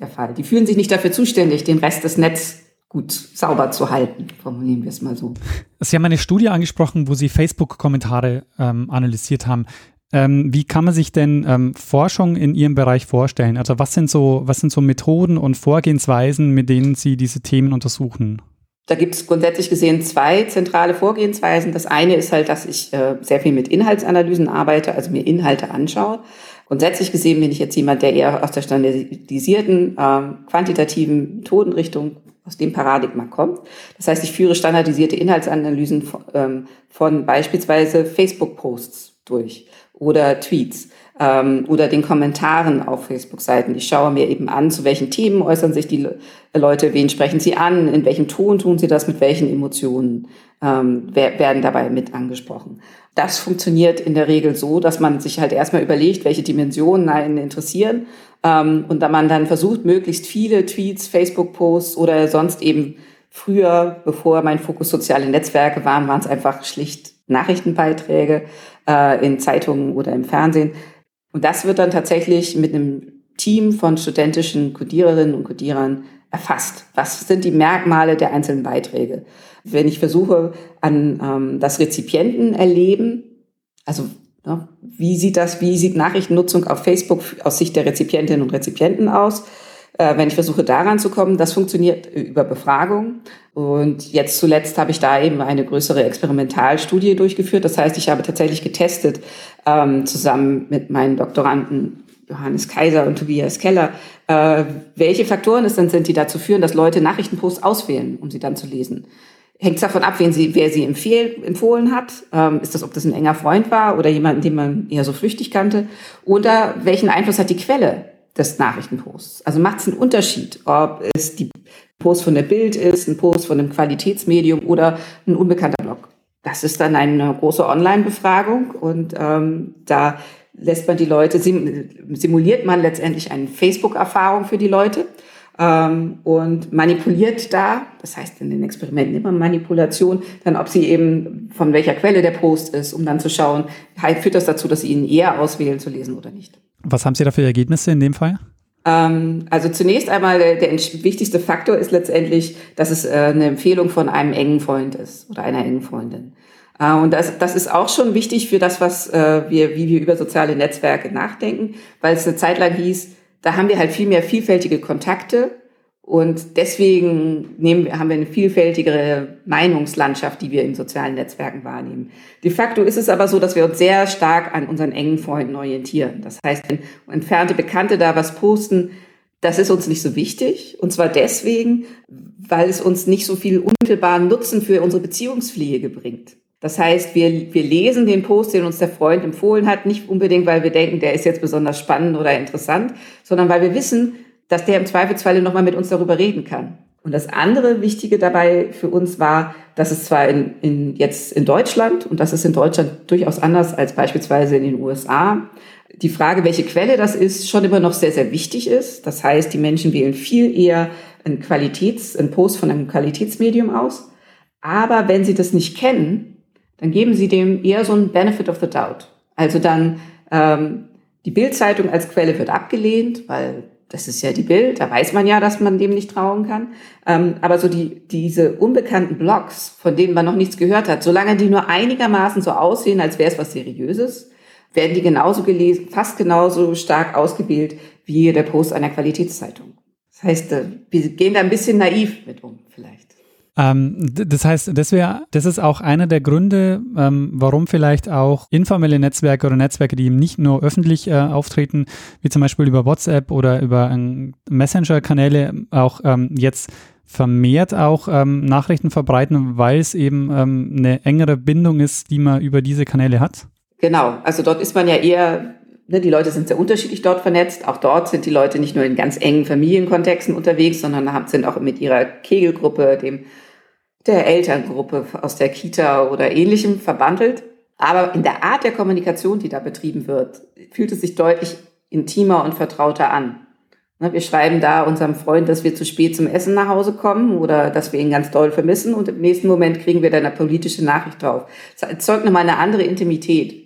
der 0.00 0.08
Fall. 0.08 0.34
Die 0.34 0.44
fühlen 0.44 0.66
sich 0.66 0.76
nicht 0.76 0.90
dafür 0.90 1.12
zuständig, 1.12 1.64
den 1.64 1.78
Rest 1.78 2.04
des 2.04 2.18
Netzes 2.18 2.60
gut 2.88 3.10
sauber 3.10 3.72
zu 3.72 3.90
halten, 3.90 4.28
formulieren 4.40 4.84
wir 4.84 4.88
es 4.88 5.02
mal 5.02 5.16
so. 5.16 5.34
Sie 5.80 5.96
haben 5.96 6.04
eine 6.04 6.18
Studie 6.18 6.48
angesprochen, 6.48 7.08
wo 7.08 7.14
Sie 7.14 7.28
Facebook-Kommentare 7.28 8.44
ähm, 8.56 8.88
analysiert 8.88 9.48
haben. 9.48 9.66
Ähm, 10.12 10.54
wie 10.54 10.62
kann 10.62 10.84
man 10.84 10.94
sich 10.94 11.10
denn 11.10 11.44
ähm, 11.48 11.74
Forschung 11.74 12.36
in 12.36 12.54
Ihrem 12.54 12.76
Bereich 12.76 13.06
vorstellen? 13.06 13.56
Also 13.56 13.80
was 13.80 13.94
sind 13.94 14.08
so, 14.08 14.42
was 14.44 14.60
sind 14.60 14.70
so 14.70 14.80
Methoden 14.80 15.38
und 15.38 15.56
Vorgehensweisen, 15.56 16.50
mit 16.50 16.68
denen 16.68 16.94
Sie 16.94 17.16
diese 17.16 17.40
Themen 17.40 17.72
untersuchen? 17.72 18.40
Da 18.86 18.94
gibt 18.96 19.14
es 19.14 19.26
grundsätzlich 19.26 19.70
gesehen 19.70 20.02
zwei 20.02 20.42
zentrale 20.42 20.92
Vorgehensweisen. 20.92 21.72
Das 21.72 21.86
eine 21.86 22.16
ist 22.16 22.32
halt, 22.32 22.50
dass 22.50 22.66
ich 22.66 22.92
äh, 22.92 23.16
sehr 23.22 23.40
viel 23.40 23.52
mit 23.52 23.68
Inhaltsanalysen 23.68 24.48
arbeite, 24.48 24.94
also 24.94 25.10
mir 25.10 25.26
Inhalte 25.26 25.70
anschaue. 25.70 26.20
Grundsätzlich 26.66 27.10
gesehen 27.10 27.40
bin 27.40 27.50
ich 27.50 27.58
jetzt 27.58 27.76
jemand, 27.76 28.02
der 28.02 28.12
eher 28.12 28.44
aus 28.44 28.50
der 28.50 28.62
standardisierten, 28.62 29.96
äh, 29.96 30.50
quantitativen 30.50 31.36
Methodenrichtung 31.36 32.16
aus 32.44 32.58
dem 32.58 32.72
Paradigma 32.74 33.24
kommt. 33.24 33.60
Das 33.96 34.08
heißt, 34.08 34.22
ich 34.22 34.32
führe 34.32 34.54
standardisierte 34.54 35.16
Inhaltsanalysen 35.16 36.02
von, 36.02 36.24
ähm, 36.34 36.64
von 36.90 37.24
beispielsweise 37.24 38.04
Facebook-Posts 38.04 39.20
durch 39.24 39.66
oder 39.94 40.40
Tweets 40.40 40.90
ähm, 41.18 41.64
oder 41.68 41.88
den 41.88 42.02
Kommentaren 42.02 42.86
auf 42.86 43.06
Facebook-Seiten. 43.06 43.74
Ich 43.74 43.86
schaue 43.86 44.10
mir 44.10 44.28
eben 44.28 44.48
an, 44.48 44.70
zu 44.70 44.84
welchen 44.84 45.10
Themen 45.10 45.42
äußern 45.42 45.72
sich 45.72 45.86
die 45.86 46.08
Leute, 46.54 46.92
wen 46.92 47.08
sprechen 47.08 47.40
sie 47.40 47.56
an, 47.56 47.88
in 47.88 48.04
welchem 48.04 48.28
Ton 48.28 48.58
tun 48.58 48.78
sie 48.78 48.88
das, 48.88 49.06
mit 49.06 49.20
welchen 49.20 49.48
Emotionen 49.48 50.28
ähm, 50.62 51.14
werden 51.14 51.62
dabei 51.62 51.90
mit 51.90 52.14
angesprochen. 52.14 52.80
Das 53.14 53.38
funktioniert 53.38 54.00
in 54.00 54.14
der 54.14 54.26
Regel 54.26 54.56
so, 54.56 54.80
dass 54.80 54.98
man 54.98 55.20
sich 55.20 55.38
halt 55.38 55.52
erstmal 55.52 55.82
überlegt, 55.82 56.24
welche 56.24 56.42
Dimensionen 56.42 57.08
einen 57.08 57.38
interessieren 57.38 58.06
ähm, 58.42 58.84
und 58.88 59.00
da 59.00 59.08
man 59.08 59.28
dann 59.28 59.46
versucht, 59.46 59.84
möglichst 59.84 60.26
viele 60.26 60.66
Tweets, 60.66 61.06
Facebook-Posts 61.06 61.96
oder 61.96 62.26
sonst 62.26 62.60
eben 62.60 62.96
früher, 63.30 64.00
bevor 64.04 64.42
mein 64.42 64.58
Fokus 64.58 64.90
soziale 64.90 65.26
Netzwerke 65.26 65.84
waren, 65.84 66.08
waren 66.08 66.20
es 66.20 66.26
einfach 66.26 66.64
schlicht 66.64 67.14
Nachrichtenbeiträge 67.26 68.42
äh, 68.88 69.24
in 69.24 69.38
Zeitungen 69.38 69.94
oder 69.94 70.12
im 70.12 70.24
Fernsehen, 70.24 70.72
und 71.34 71.44
das 71.44 71.66
wird 71.66 71.80
dann 71.80 71.90
tatsächlich 71.90 72.56
mit 72.56 72.72
einem 72.72 73.12
Team 73.36 73.72
von 73.72 73.98
studentischen 73.98 74.72
Codiererinnen 74.72 75.34
und 75.34 75.42
Codierern 75.42 76.04
erfasst. 76.30 76.86
Was 76.94 77.26
sind 77.26 77.44
die 77.44 77.50
Merkmale 77.50 78.16
der 78.16 78.32
einzelnen 78.32 78.62
Beiträge? 78.62 79.24
Wenn 79.64 79.88
ich 79.88 79.98
versuche, 79.98 80.52
an 80.80 81.20
ähm, 81.20 81.60
das 81.60 81.80
Rezipienten 81.80 82.54
erleben, 82.54 83.24
also 83.84 84.04
ne, 84.46 84.68
wie 84.80 85.16
sieht 85.16 85.36
das, 85.36 85.60
wie 85.60 85.76
sieht 85.76 85.96
Nachrichtennutzung 85.96 86.68
auf 86.68 86.84
Facebook 86.84 87.22
aus 87.42 87.58
Sicht 87.58 87.74
der 87.74 87.84
Rezipientinnen 87.84 88.42
und 88.42 88.52
Rezipienten 88.52 89.08
aus? 89.08 89.44
Äh, 89.96 90.16
wenn 90.16 90.28
ich 90.28 90.34
versuche, 90.34 90.64
daran 90.64 90.98
zu 90.98 91.08
kommen, 91.08 91.36
das 91.36 91.52
funktioniert 91.52 92.06
über 92.06 92.44
Befragung. 92.44 93.20
Und 93.54 94.12
jetzt 94.12 94.38
zuletzt 94.38 94.76
habe 94.76 94.90
ich 94.90 94.98
da 94.98 95.22
eben 95.22 95.40
eine 95.40 95.64
größere 95.64 96.02
Experimentalstudie 96.02 97.14
durchgeführt. 97.14 97.64
Das 97.64 97.78
heißt, 97.78 97.96
ich 97.96 98.08
habe 98.08 98.22
tatsächlich 98.22 98.62
getestet, 98.62 99.20
ähm, 99.66 100.06
zusammen 100.06 100.66
mit 100.68 100.90
meinen 100.90 101.16
Doktoranden 101.16 102.04
Johannes 102.28 102.68
Kaiser 102.68 103.06
und 103.06 103.18
Tobias 103.18 103.58
Keller, 103.58 103.92
äh, 104.26 104.64
welche 104.96 105.24
Faktoren 105.24 105.64
es 105.64 105.76
dann 105.76 105.90
sind, 105.90 106.08
die 106.08 106.12
dazu 106.12 106.38
führen, 106.38 106.62
dass 106.62 106.74
Leute 106.74 107.00
Nachrichtenposts 107.00 107.62
auswählen, 107.62 108.18
um 108.20 108.30
sie 108.30 108.40
dann 108.40 108.56
zu 108.56 108.66
lesen. 108.66 109.04
Hängt 109.60 109.80
davon 109.80 110.02
ab, 110.02 110.14
wen 110.18 110.32
sie, 110.32 110.54
wer 110.56 110.70
sie 110.70 110.84
empfehl, 110.84 111.36
empfohlen 111.44 111.94
hat. 111.94 112.12
Ähm, 112.32 112.60
ist 112.60 112.74
das, 112.74 112.82
ob 112.82 112.92
das 112.92 113.04
ein 113.04 113.12
enger 113.12 113.34
Freund 113.34 113.70
war 113.70 113.98
oder 113.98 114.10
jemanden, 114.10 114.42
den 114.42 114.54
man 114.56 114.88
eher 114.90 115.04
so 115.04 115.12
flüchtig 115.12 115.52
kannte? 115.52 115.86
Oder 116.24 116.74
welchen 116.82 117.08
Einfluss 117.08 117.38
hat 117.38 117.50
die 117.50 117.56
Quelle 117.56 118.13
des 118.36 118.58
Nachrichtenposts? 118.58 119.44
Also 119.46 119.60
macht 119.60 119.80
es 119.80 119.88
einen 119.88 119.96
Unterschied, 119.96 120.60
ob 120.64 121.04
es 121.14 121.36
die 121.36 121.50
Post 121.98 122.24
von 122.24 122.34
der 122.34 122.42
Bild 122.42 122.76
ist, 122.76 123.08
ein 123.08 123.16
Post 123.16 123.46
von 123.46 123.58
einem 123.58 123.70
Qualitätsmedium 123.70 124.66
oder 124.66 124.98
ein 125.26 125.36
unbekannter 125.36 125.82
Blog. 125.82 126.08
Das 126.42 126.62
ist 126.62 126.78
dann 126.80 126.94
eine 126.94 127.34
große 127.40 127.66
Online-Befragung 127.66 128.72
und 128.72 129.14
ähm, 129.18 129.74
da 129.86 130.18
lässt 130.52 130.86
man 130.86 130.96
die 130.96 131.06
Leute, 131.06 131.38
simuliert 131.38 132.64
man 132.64 132.82
letztendlich 132.82 133.32
eine 133.32 133.48
Facebook-Erfahrung 133.48 134.44
für 134.44 134.58
die 134.58 134.68
Leute 134.68 135.06
ähm, 135.58 136.18
und 136.24 136.72
manipuliert 136.72 137.52
da, 137.52 137.86
das 138.00 138.16
heißt 138.16 138.40
in 138.40 138.50
den 138.50 138.62
Experimenten 138.62 139.16
immer 139.16 139.32
Manipulation, 139.32 140.22
dann 140.44 140.56
ob 140.56 140.68
sie 140.68 140.84
eben 140.88 141.50
von 141.54 141.72
welcher 141.72 141.94
Quelle 141.94 142.22
der 142.22 142.32
Post 142.32 142.74
ist, 142.74 142.92
um 142.92 143.04
dann 143.04 143.20
zu 143.20 143.30
schauen, 143.30 143.64
führt 144.20 144.34
das 144.34 144.44
dazu, 144.44 144.68
dass 144.68 144.82
sie 144.82 144.92
ihn 144.92 145.08
eher 145.08 145.40
auswählen 145.40 145.78
zu 145.78 145.90
lesen 145.90 146.16
oder 146.16 146.30
nicht. 146.30 146.58
Was 146.84 147.04
haben 147.06 147.14
Sie 147.14 147.24
da 147.24 147.30
für 147.30 147.42
Ergebnisse 147.42 147.90
in 147.90 148.00
dem 148.00 148.14
Fall? 148.14 148.38
Ähm, 148.84 149.46
also 149.50 149.68
zunächst 149.68 150.08
einmal 150.08 150.38
der, 150.38 150.56
der, 150.56 150.72
wichtigste 150.72 151.40
Faktor 151.40 151.76
ist 151.76 151.90
letztendlich, 151.90 152.56
dass 152.76 152.90
es 152.90 153.04
äh, 153.04 153.32
eine 153.32 153.46
Empfehlung 153.46 153.88
von 153.88 154.08
einem 154.08 154.32
engen 154.32 154.60
Freund 154.60 154.94
ist 154.94 155.30
oder 155.30 155.42
einer 155.42 155.64
engen 155.64 155.80
Freundin. 155.80 156.34
Äh, 156.78 156.92
und 156.92 157.12
das, 157.12 157.38
das 157.38 157.56
ist 157.56 157.72
auch 157.72 157.88
schon 157.88 158.14
wichtig 158.14 158.48
für 158.48 158.58
das, 158.58 158.80
was 158.80 159.08
äh, 159.08 159.44
wir, 159.48 159.76
wie 159.76 159.88
wir 159.88 160.00
über 160.00 160.16
soziale 160.16 160.54
Netzwerke 160.54 161.12
nachdenken, 161.12 161.76
weil 162.00 162.14
es 162.14 162.26
eine 162.26 162.36
Zeit 162.36 162.58
lang 162.58 162.74
hieß, 162.74 163.08
da 163.40 163.56
haben 163.56 163.68
wir 163.68 163.78
halt 163.78 163.92
viel 163.92 164.08
mehr 164.08 164.22
vielfältige 164.22 164.80
Kontakte 164.80 165.50
und 166.06 166.58
deswegen 166.58 167.54
nehmen, 167.56 167.98
haben 167.98 168.10
wir 168.10 168.16
eine 168.16 168.26
vielfältigere 168.26 169.38
Meinungslandschaft, 169.46 170.42
die 170.42 170.50
wir 170.50 170.62
in 170.62 170.74
sozialen 170.74 171.14
Netzwerken 171.14 171.64
wahrnehmen. 171.64 172.10
De 172.42 172.50
facto 172.50 172.82
ist 172.82 172.98
es 172.98 173.08
aber 173.08 173.26
so, 173.26 173.38
dass 173.38 173.56
wir 173.56 173.64
uns 173.64 173.78
sehr 173.78 174.06
stark 174.06 174.54
an 174.54 174.66
unseren 174.66 174.92
engen 174.92 175.16
Freunden 175.16 175.56
orientieren. 175.56 176.20
Das 176.22 176.40
heißt, 176.44 176.64
wenn 176.68 176.80
entfernte 177.10 177.54
Bekannte 177.54 177.96
da 177.96 178.14
was 178.14 178.34
posten, 178.34 178.90
das 179.40 179.58
ist 179.58 179.70
uns 179.70 179.86
nicht 179.86 180.02
so 180.02 180.14
wichtig. 180.14 180.76
Und 180.78 180.92
zwar 180.92 181.08
deswegen, 181.08 181.86
weil 182.48 182.68
es 182.68 182.82
uns 182.82 183.06
nicht 183.06 183.24
so 183.24 183.34
viel 183.34 183.58
unmittelbaren 183.58 184.28
Nutzen 184.28 184.60
für 184.60 184.82
unsere 184.82 185.02
Beziehungspflege 185.02 185.88
bringt. 185.88 186.36
Das 186.60 186.78
heißt, 186.78 187.14
wir, 187.14 187.54
wir 187.54 187.62
lesen 187.62 188.06
den 188.06 188.22
Post, 188.22 188.52
den 188.52 188.64
uns 188.64 188.78
der 188.78 188.88
Freund 188.88 189.24
empfohlen 189.24 189.66
hat, 189.66 189.86
nicht 189.86 190.08
unbedingt, 190.08 190.44
weil 190.44 190.62
wir 190.62 190.70
denken, 190.70 191.00
der 191.00 191.14
ist 191.14 191.24
jetzt 191.24 191.40
besonders 191.40 191.78
spannend 191.78 192.16
oder 192.18 192.38
interessant, 192.38 192.92
sondern 193.22 193.48
weil 193.48 193.62
wir 193.62 193.74
wissen, 193.74 194.16
dass 194.48 194.64
der 194.64 194.78
im 194.78 194.86
Zweifelsfalle 194.86 195.42
nochmal 195.42 195.62
mit 195.62 195.74
uns 195.74 195.88
darüber 195.88 196.18
reden 196.18 196.44
kann. 196.44 196.78
Und 197.02 197.12
das 197.12 197.28
andere 197.28 197.82
Wichtige 197.82 198.18
dabei 198.18 198.68
für 198.72 198.88
uns 198.88 199.18
war, 199.18 199.54
dass 199.74 199.90
es 199.90 200.06
zwar 200.06 200.26
in, 200.28 200.54
in, 200.62 200.96
jetzt 200.96 201.32
in 201.32 201.44
Deutschland, 201.44 202.06
und 202.06 202.18
das 202.18 202.32
ist 202.32 202.46
in 202.46 202.54
Deutschland 202.54 203.10
durchaus 203.10 203.38
anders 203.38 203.74
als 203.74 203.92
beispielsweise 203.92 204.56
in 204.56 204.62
den 204.62 204.80
USA, 204.80 205.50
die 206.00 206.08
Frage, 206.08 206.44
welche 206.44 206.64
Quelle 206.64 206.96
das 206.96 207.14
ist, 207.14 207.48
schon 207.48 207.64
immer 207.64 207.78
noch 207.78 207.92
sehr, 207.92 208.10
sehr 208.10 208.32
wichtig 208.32 208.68
ist. 208.68 209.06
Das 209.06 209.22
heißt, 209.22 209.52
die 209.52 209.58
Menschen 209.58 209.92
wählen 209.92 210.14
viel 210.14 210.58
eher 210.58 210.90
ein 211.24 211.40
Qualitäts, 211.40 212.16
ein 212.16 212.30
Post 212.30 212.56
von 212.56 212.70
einem 212.70 212.88
Qualitätsmedium 212.88 213.70
aus. 213.70 214.10
Aber 214.60 215.06
wenn 215.08 215.24
sie 215.24 215.34
das 215.34 215.52
nicht 215.52 215.76
kennen, 215.76 216.42
dann 216.78 216.90
geben 216.90 217.14
Sie 217.14 217.28
dem 217.28 217.64
eher 217.64 217.84
so 217.84 217.92
einen 217.92 218.10
Benefit 218.10 218.48
of 218.48 218.58
the 218.60 218.68
Doubt. 218.68 219.08
Also 219.36 219.58
dann 219.58 220.00
ähm, 220.30 220.88
die 221.24 221.30
Bildzeitung 221.30 221.90
als 221.90 222.08
Quelle 222.08 222.38
wird 222.38 222.50
abgelehnt, 222.50 223.28
weil 223.28 223.64
das 223.94 224.08
ist 224.08 224.22
ja 224.22 224.32
die 224.32 224.42
Bild, 224.42 224.80
da 224.80 224.90
weiß 224.90 225.12
man 225.12 225.24
ja, 225.24 225.38
dass 225.38 225.60
man 225.60 225.78
dem 225.78 225.90
nicht 225.90 226.10
trauen 226.10 226.48
kann. 226.48 226.72
Ähm, 227.06 227.36
aber 227.42 227.60
so 227.60 227.68
die, 227.68 228.08
diese 228.08 228.54
unbekannten 228.54 229.18
Blogs, 229.18 229.68
von 229.78 229.94
denen 229.94 230.14
man 230.14 230.24
noch 230.24 230.34
nichts 230.34 230.56
gehört 230.56 230.88
hat, 230.88 231.04
solange 231.04 231.36
die 231.36 231.48
nur 231.48 231.68
einigermaßen 231.68 232.42
so 232.42 232.50
aussehen, 232.50 233.00
als 233.00 233.20
wäre 233.20 233.30
es 233.30 233.38
was 233.38 233.52
Seriöses, 233.52 234.32
werden 234.72 234.94
die 234.94 235.00
genauso 235.00 235.44
gelesen, 235.44 235.90
fast 235.90 236.18
genauso 236.18 236.74
stark 236.74 237.16
ausgewählt 237.16 237.78
wie 238.04 238.32
der 238.32 238.42
Post 238.42 238.72
einer 238.72 238.90
Qualitätszeitung. 238.90 239.74
Das 240.12 240.24
heißt, 240.24 240.52
äh, 240.52 240.64
wir 240.90 241.08
gehen 241.10 241.34
da 241.34 241.40
ein 241.40 241.50
bisschen 241.50 241.78
naiv 241.78 242.26
mit 242.26 242.42
um, 242.42 242.58
vielleicht. 242.70 243.03
Ähm, 243.56 244.10
das 244.12 244.44
heißt, 244.44 244.76
das 244.76 244.90
wäre, 244.90 245.26
das 245.30 245.44
ist 245.44 245.60
auch 245.60 245.80
einer 245.80 246.06
der 246.06 246.20
Gründe, 246.20 246.82
ähm, 246.96 247.30
warum 247.34 247.66
vielleicht 247.66 248.08
auch 248.08 248.46
informelle 248.50 248.98
Netzwerke 248.98 249.46
oder 249.46 249.56
Netzwerke, 249.56 249.94
die 249.94 250.06
eben 250.06 250.16
nicht 250.16 250.38
nur 250.38 250.62
öffentlich 250.62 251.08
äh, 251.08 251.14
auftreten, 251.14 251.86
wie 252.20 252.28
zum 252.28 252.42
Beispiel 252.42 252.66
über 252.66 252.84
WhatsApp 252.84 253.30
oder 253.30 253.60
über 253.62 253.90
ähm, 253.90 254.34
Messenger-Kanäle, 254.50 255.66
auch 255.70 256.00
ähm, 256.04 256.30
jetzt 256.36 256.70
vermehrt 257.04 257.74
auch 257.74 258.08
ähm, 258.10 258.44
Nachrichten 258.44 258.90
verbreiten, 258.90 259.56
weil 259.56 259.78
es 259.78 259.94
eben 259.94 260.30
ähm, 260.32 260.74
eine 260.76 261.04
engere 261.04 261.36
Bindung 261.36 261.78
ist, 261.78 262.10
die 262.10 262.18
man 262.18 262.40
über 262.40 262.60
diese 262.60 262.84
Kanäle 262.84 263.20
hat? 263.20 263.46
Genau, 263.78 264.18
also 264.24 264.42
dort 264.42 264.60
ist 264.60 264.74
man 264.74 264.88
ja 264.88 264.96
eher 264.96 265.54
ne, 265.86 266.00
die 266.00 266.10
Leute 266.10 266.30
sind 266.30 266.48
sehr 266.48 266.58
unterschiedlich 266.58 267.02
dort 267.02 267.20
vernetzt. 267.20 267.68
Auch 267.68 267.76
dort 267.76 268.08
sind 268.08 268.26
die 268.26 268.30
Leute 268.30 268.58
nicht 268.58 268.74
nur 268.74 268.84
in 268.84 268.96
ganz 268.96 269.16
engen 269.20 269.44
Familienkontexten 269.44 270.34
unterwegs, 270.34 270.80
sondern 270.80 271.28
sind 271.28 271.46
auch 271.46 271.60
mit 271.60 271.80
ihrer 271.80 272.04
Kegelgruppe, 272.04 272.98
dem 273.00 273.26
der 274.06 274.26
Elterngruppe 274.26 275.06
aus 275.22 275.36
der 275.36 275.48
Kita 275.48 276.10
oder 276.10 276.32
ähnlichem 276.32 276.80
verbandelt. 276.80 277.42
Aber 277.76 278.14
in 278.14 278.22
der 278.22 278.44
Art 278.44 278.64
der 278.64 278.72
Kommunikation, 278.72 279.38
die 279.38 279.48
da 279.48 279.58
betrieben 279.58 280.06
wird, 280.06 280.42
fühlt 280.70 280.92
es 280.92 281.00
sich 281.00 281.14
deutlich 281.14 281.56
intimer 281.90 282.44
und 282.44 282.54
vertrauter 282.54 283.10
an. 283.10 283.44
Ne, 284.00 284.12
wir 284.12 284.20
schreiben 284.20 284.60
da 284.60 284.82
unserem 284.82 285.14
Freund, 285.14 285.48
dass 285.48 285.62
wir 285.62 285.74
zu 285.74 285.84
spät 285.84 286.16
zum 286.16 286.26
Essen 286.26 286.54
nach 286.54 286.68
Hause 286.68 286.94
kommen 286.94 287.38
oder 287.38 287.70
dass 287.70 287.92
wir 287.92 288.00
ihn 288.00 288.10
ganz 288.10 288.30
doll 288.30 288.50
vermissen 288.50 288.92
und 288.92 289.08
im 289.08 289.20
nächsten 289.20 289.46
Moment 289.46 289.80
kriegen 289.80 290.02
wir 290.02 290.10
dann 290.10 290.26
eine 290.26 290.34
politische 290.34 290.84
Nachricht 290.84 291.22
drauf. 291.22 291.46
Das 291.78 291.88
erzeugt 291.88 292.24
nochmal 292.24 292.42
eine 292.42 292.58
andere 292.58 292.82
Intimität. 292.82 293.63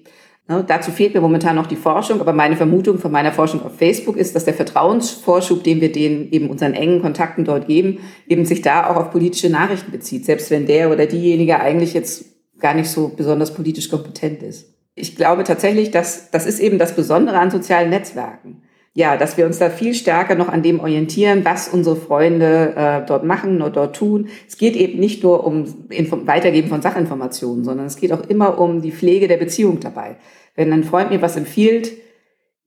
Ne, 0.50 0.64
dazu 0.66 0.90
fehlt 0.90 1.12
mir 1.12 1.20
momentan 1.20 1.56
noch 1.56 1.66
die 1.66 1.76
Forschung, 1.76 2.22
aber 2.22 2.32
meine 2.32 2.56
Vermutung 2.56 2.98
von 2.98 3.12
meiner 3.12 3.32
Forschung 3.32 3.62
auf 3.62 3.76
Facebook 3.76 4.16
ist, 4.16 4.34
dass 4.34 4.46
der 4.46 4.54
Vertrauensvorschub, 4.54 5.62
den 5.62 5.82
wir 5.82 5.92
denen 5.92 6.32
eben 6.32 6.48
unseren 6.48 6.72
engen 6.72 7.02
Kontakten 7.02 7.44
dort 7.44 7.66
geben, 7.66 7.98
eben 8.26 8.46
sich 8.46 8.62
da 8.62 8.88
auch 8.88 8.96
auf 8.96 9.10
politische 9.10 9.50
Nachrichten 9.50 9.92
bezieht, 9.92 10.24
selbst 10.24 10.50
wenn 10.50 10.64
der 10.64 10.90
oder 10.90 11.04
diejenige 11.04 11.60
eigentlich 11.60 11.92
jetzt 11.92 12.24
gar 12.58 12.72
nicht 12.72 12.88
so 12.88 13.08
besonders 13.14 13.52
politisch 13.52 13.90
kompetent 13.90 14.42
ist. 14.42 14.74
Ich 14.94 15.16
glaube 15.16 15.44
tatsächlich, 15.44 15.90
dass 15.90 16.30
das 16.30 16.46
ist 16.46 16.60
eben 16.60 16.78
das 16.78 16.96
Besondere 16.96 17.38
an 17.38 17.50
sozialen 17.50 17.90
Netzwerken. 17.90 18.62
Ja, 18.94 19.16
dass 19.16 19.36
wir 19.36 19.46
uns 19.46 19.58
da 19.58 19.68
viel 19.70 19.94
stärker 19.94 20.34
noch 20.34 20.48
an 20.48 20.62
dem 20.62 20.80
orientieren, 20.80 21.44
was 21.44 21.68
unsere 21.68 21.94
Freunde 21.94 22.74
äh, 22.74 23.06
dort 23.06 23.22
machen 23.22 23.60
oder 23.62 23.70
dort 23.70 23.96
tun. 23.96 24.28
Es 24.48 24.56
geht 24.56 24.74
eben 24.74 24.98
nicht 24.98 25.22
nur 25.22 25.46
um 25.46 25.66
Info 25.90 26.26
Weitergeben 26.26 26.68
von 26.68 26.82
Sachinformationen, 26.82 27.64
sondern 27.64 27.86
es 27.86 27.96
geht 27.96 28.12
auch 28.12 28.26
immer 28.28 28.58
um 28.58 28.80
die 28.80 28.90
Pflege 28.90 29.28
der 29.28 29.36
Beziehung 29.36 29.78
dabei. 29.78 30.16
Wenn 30.58 30.72
ein 30.72 30.82
Freund 30.82 31.10
mir 31.10 31.22
was 31.22 31.36
empfiehlt, 31.36 31.92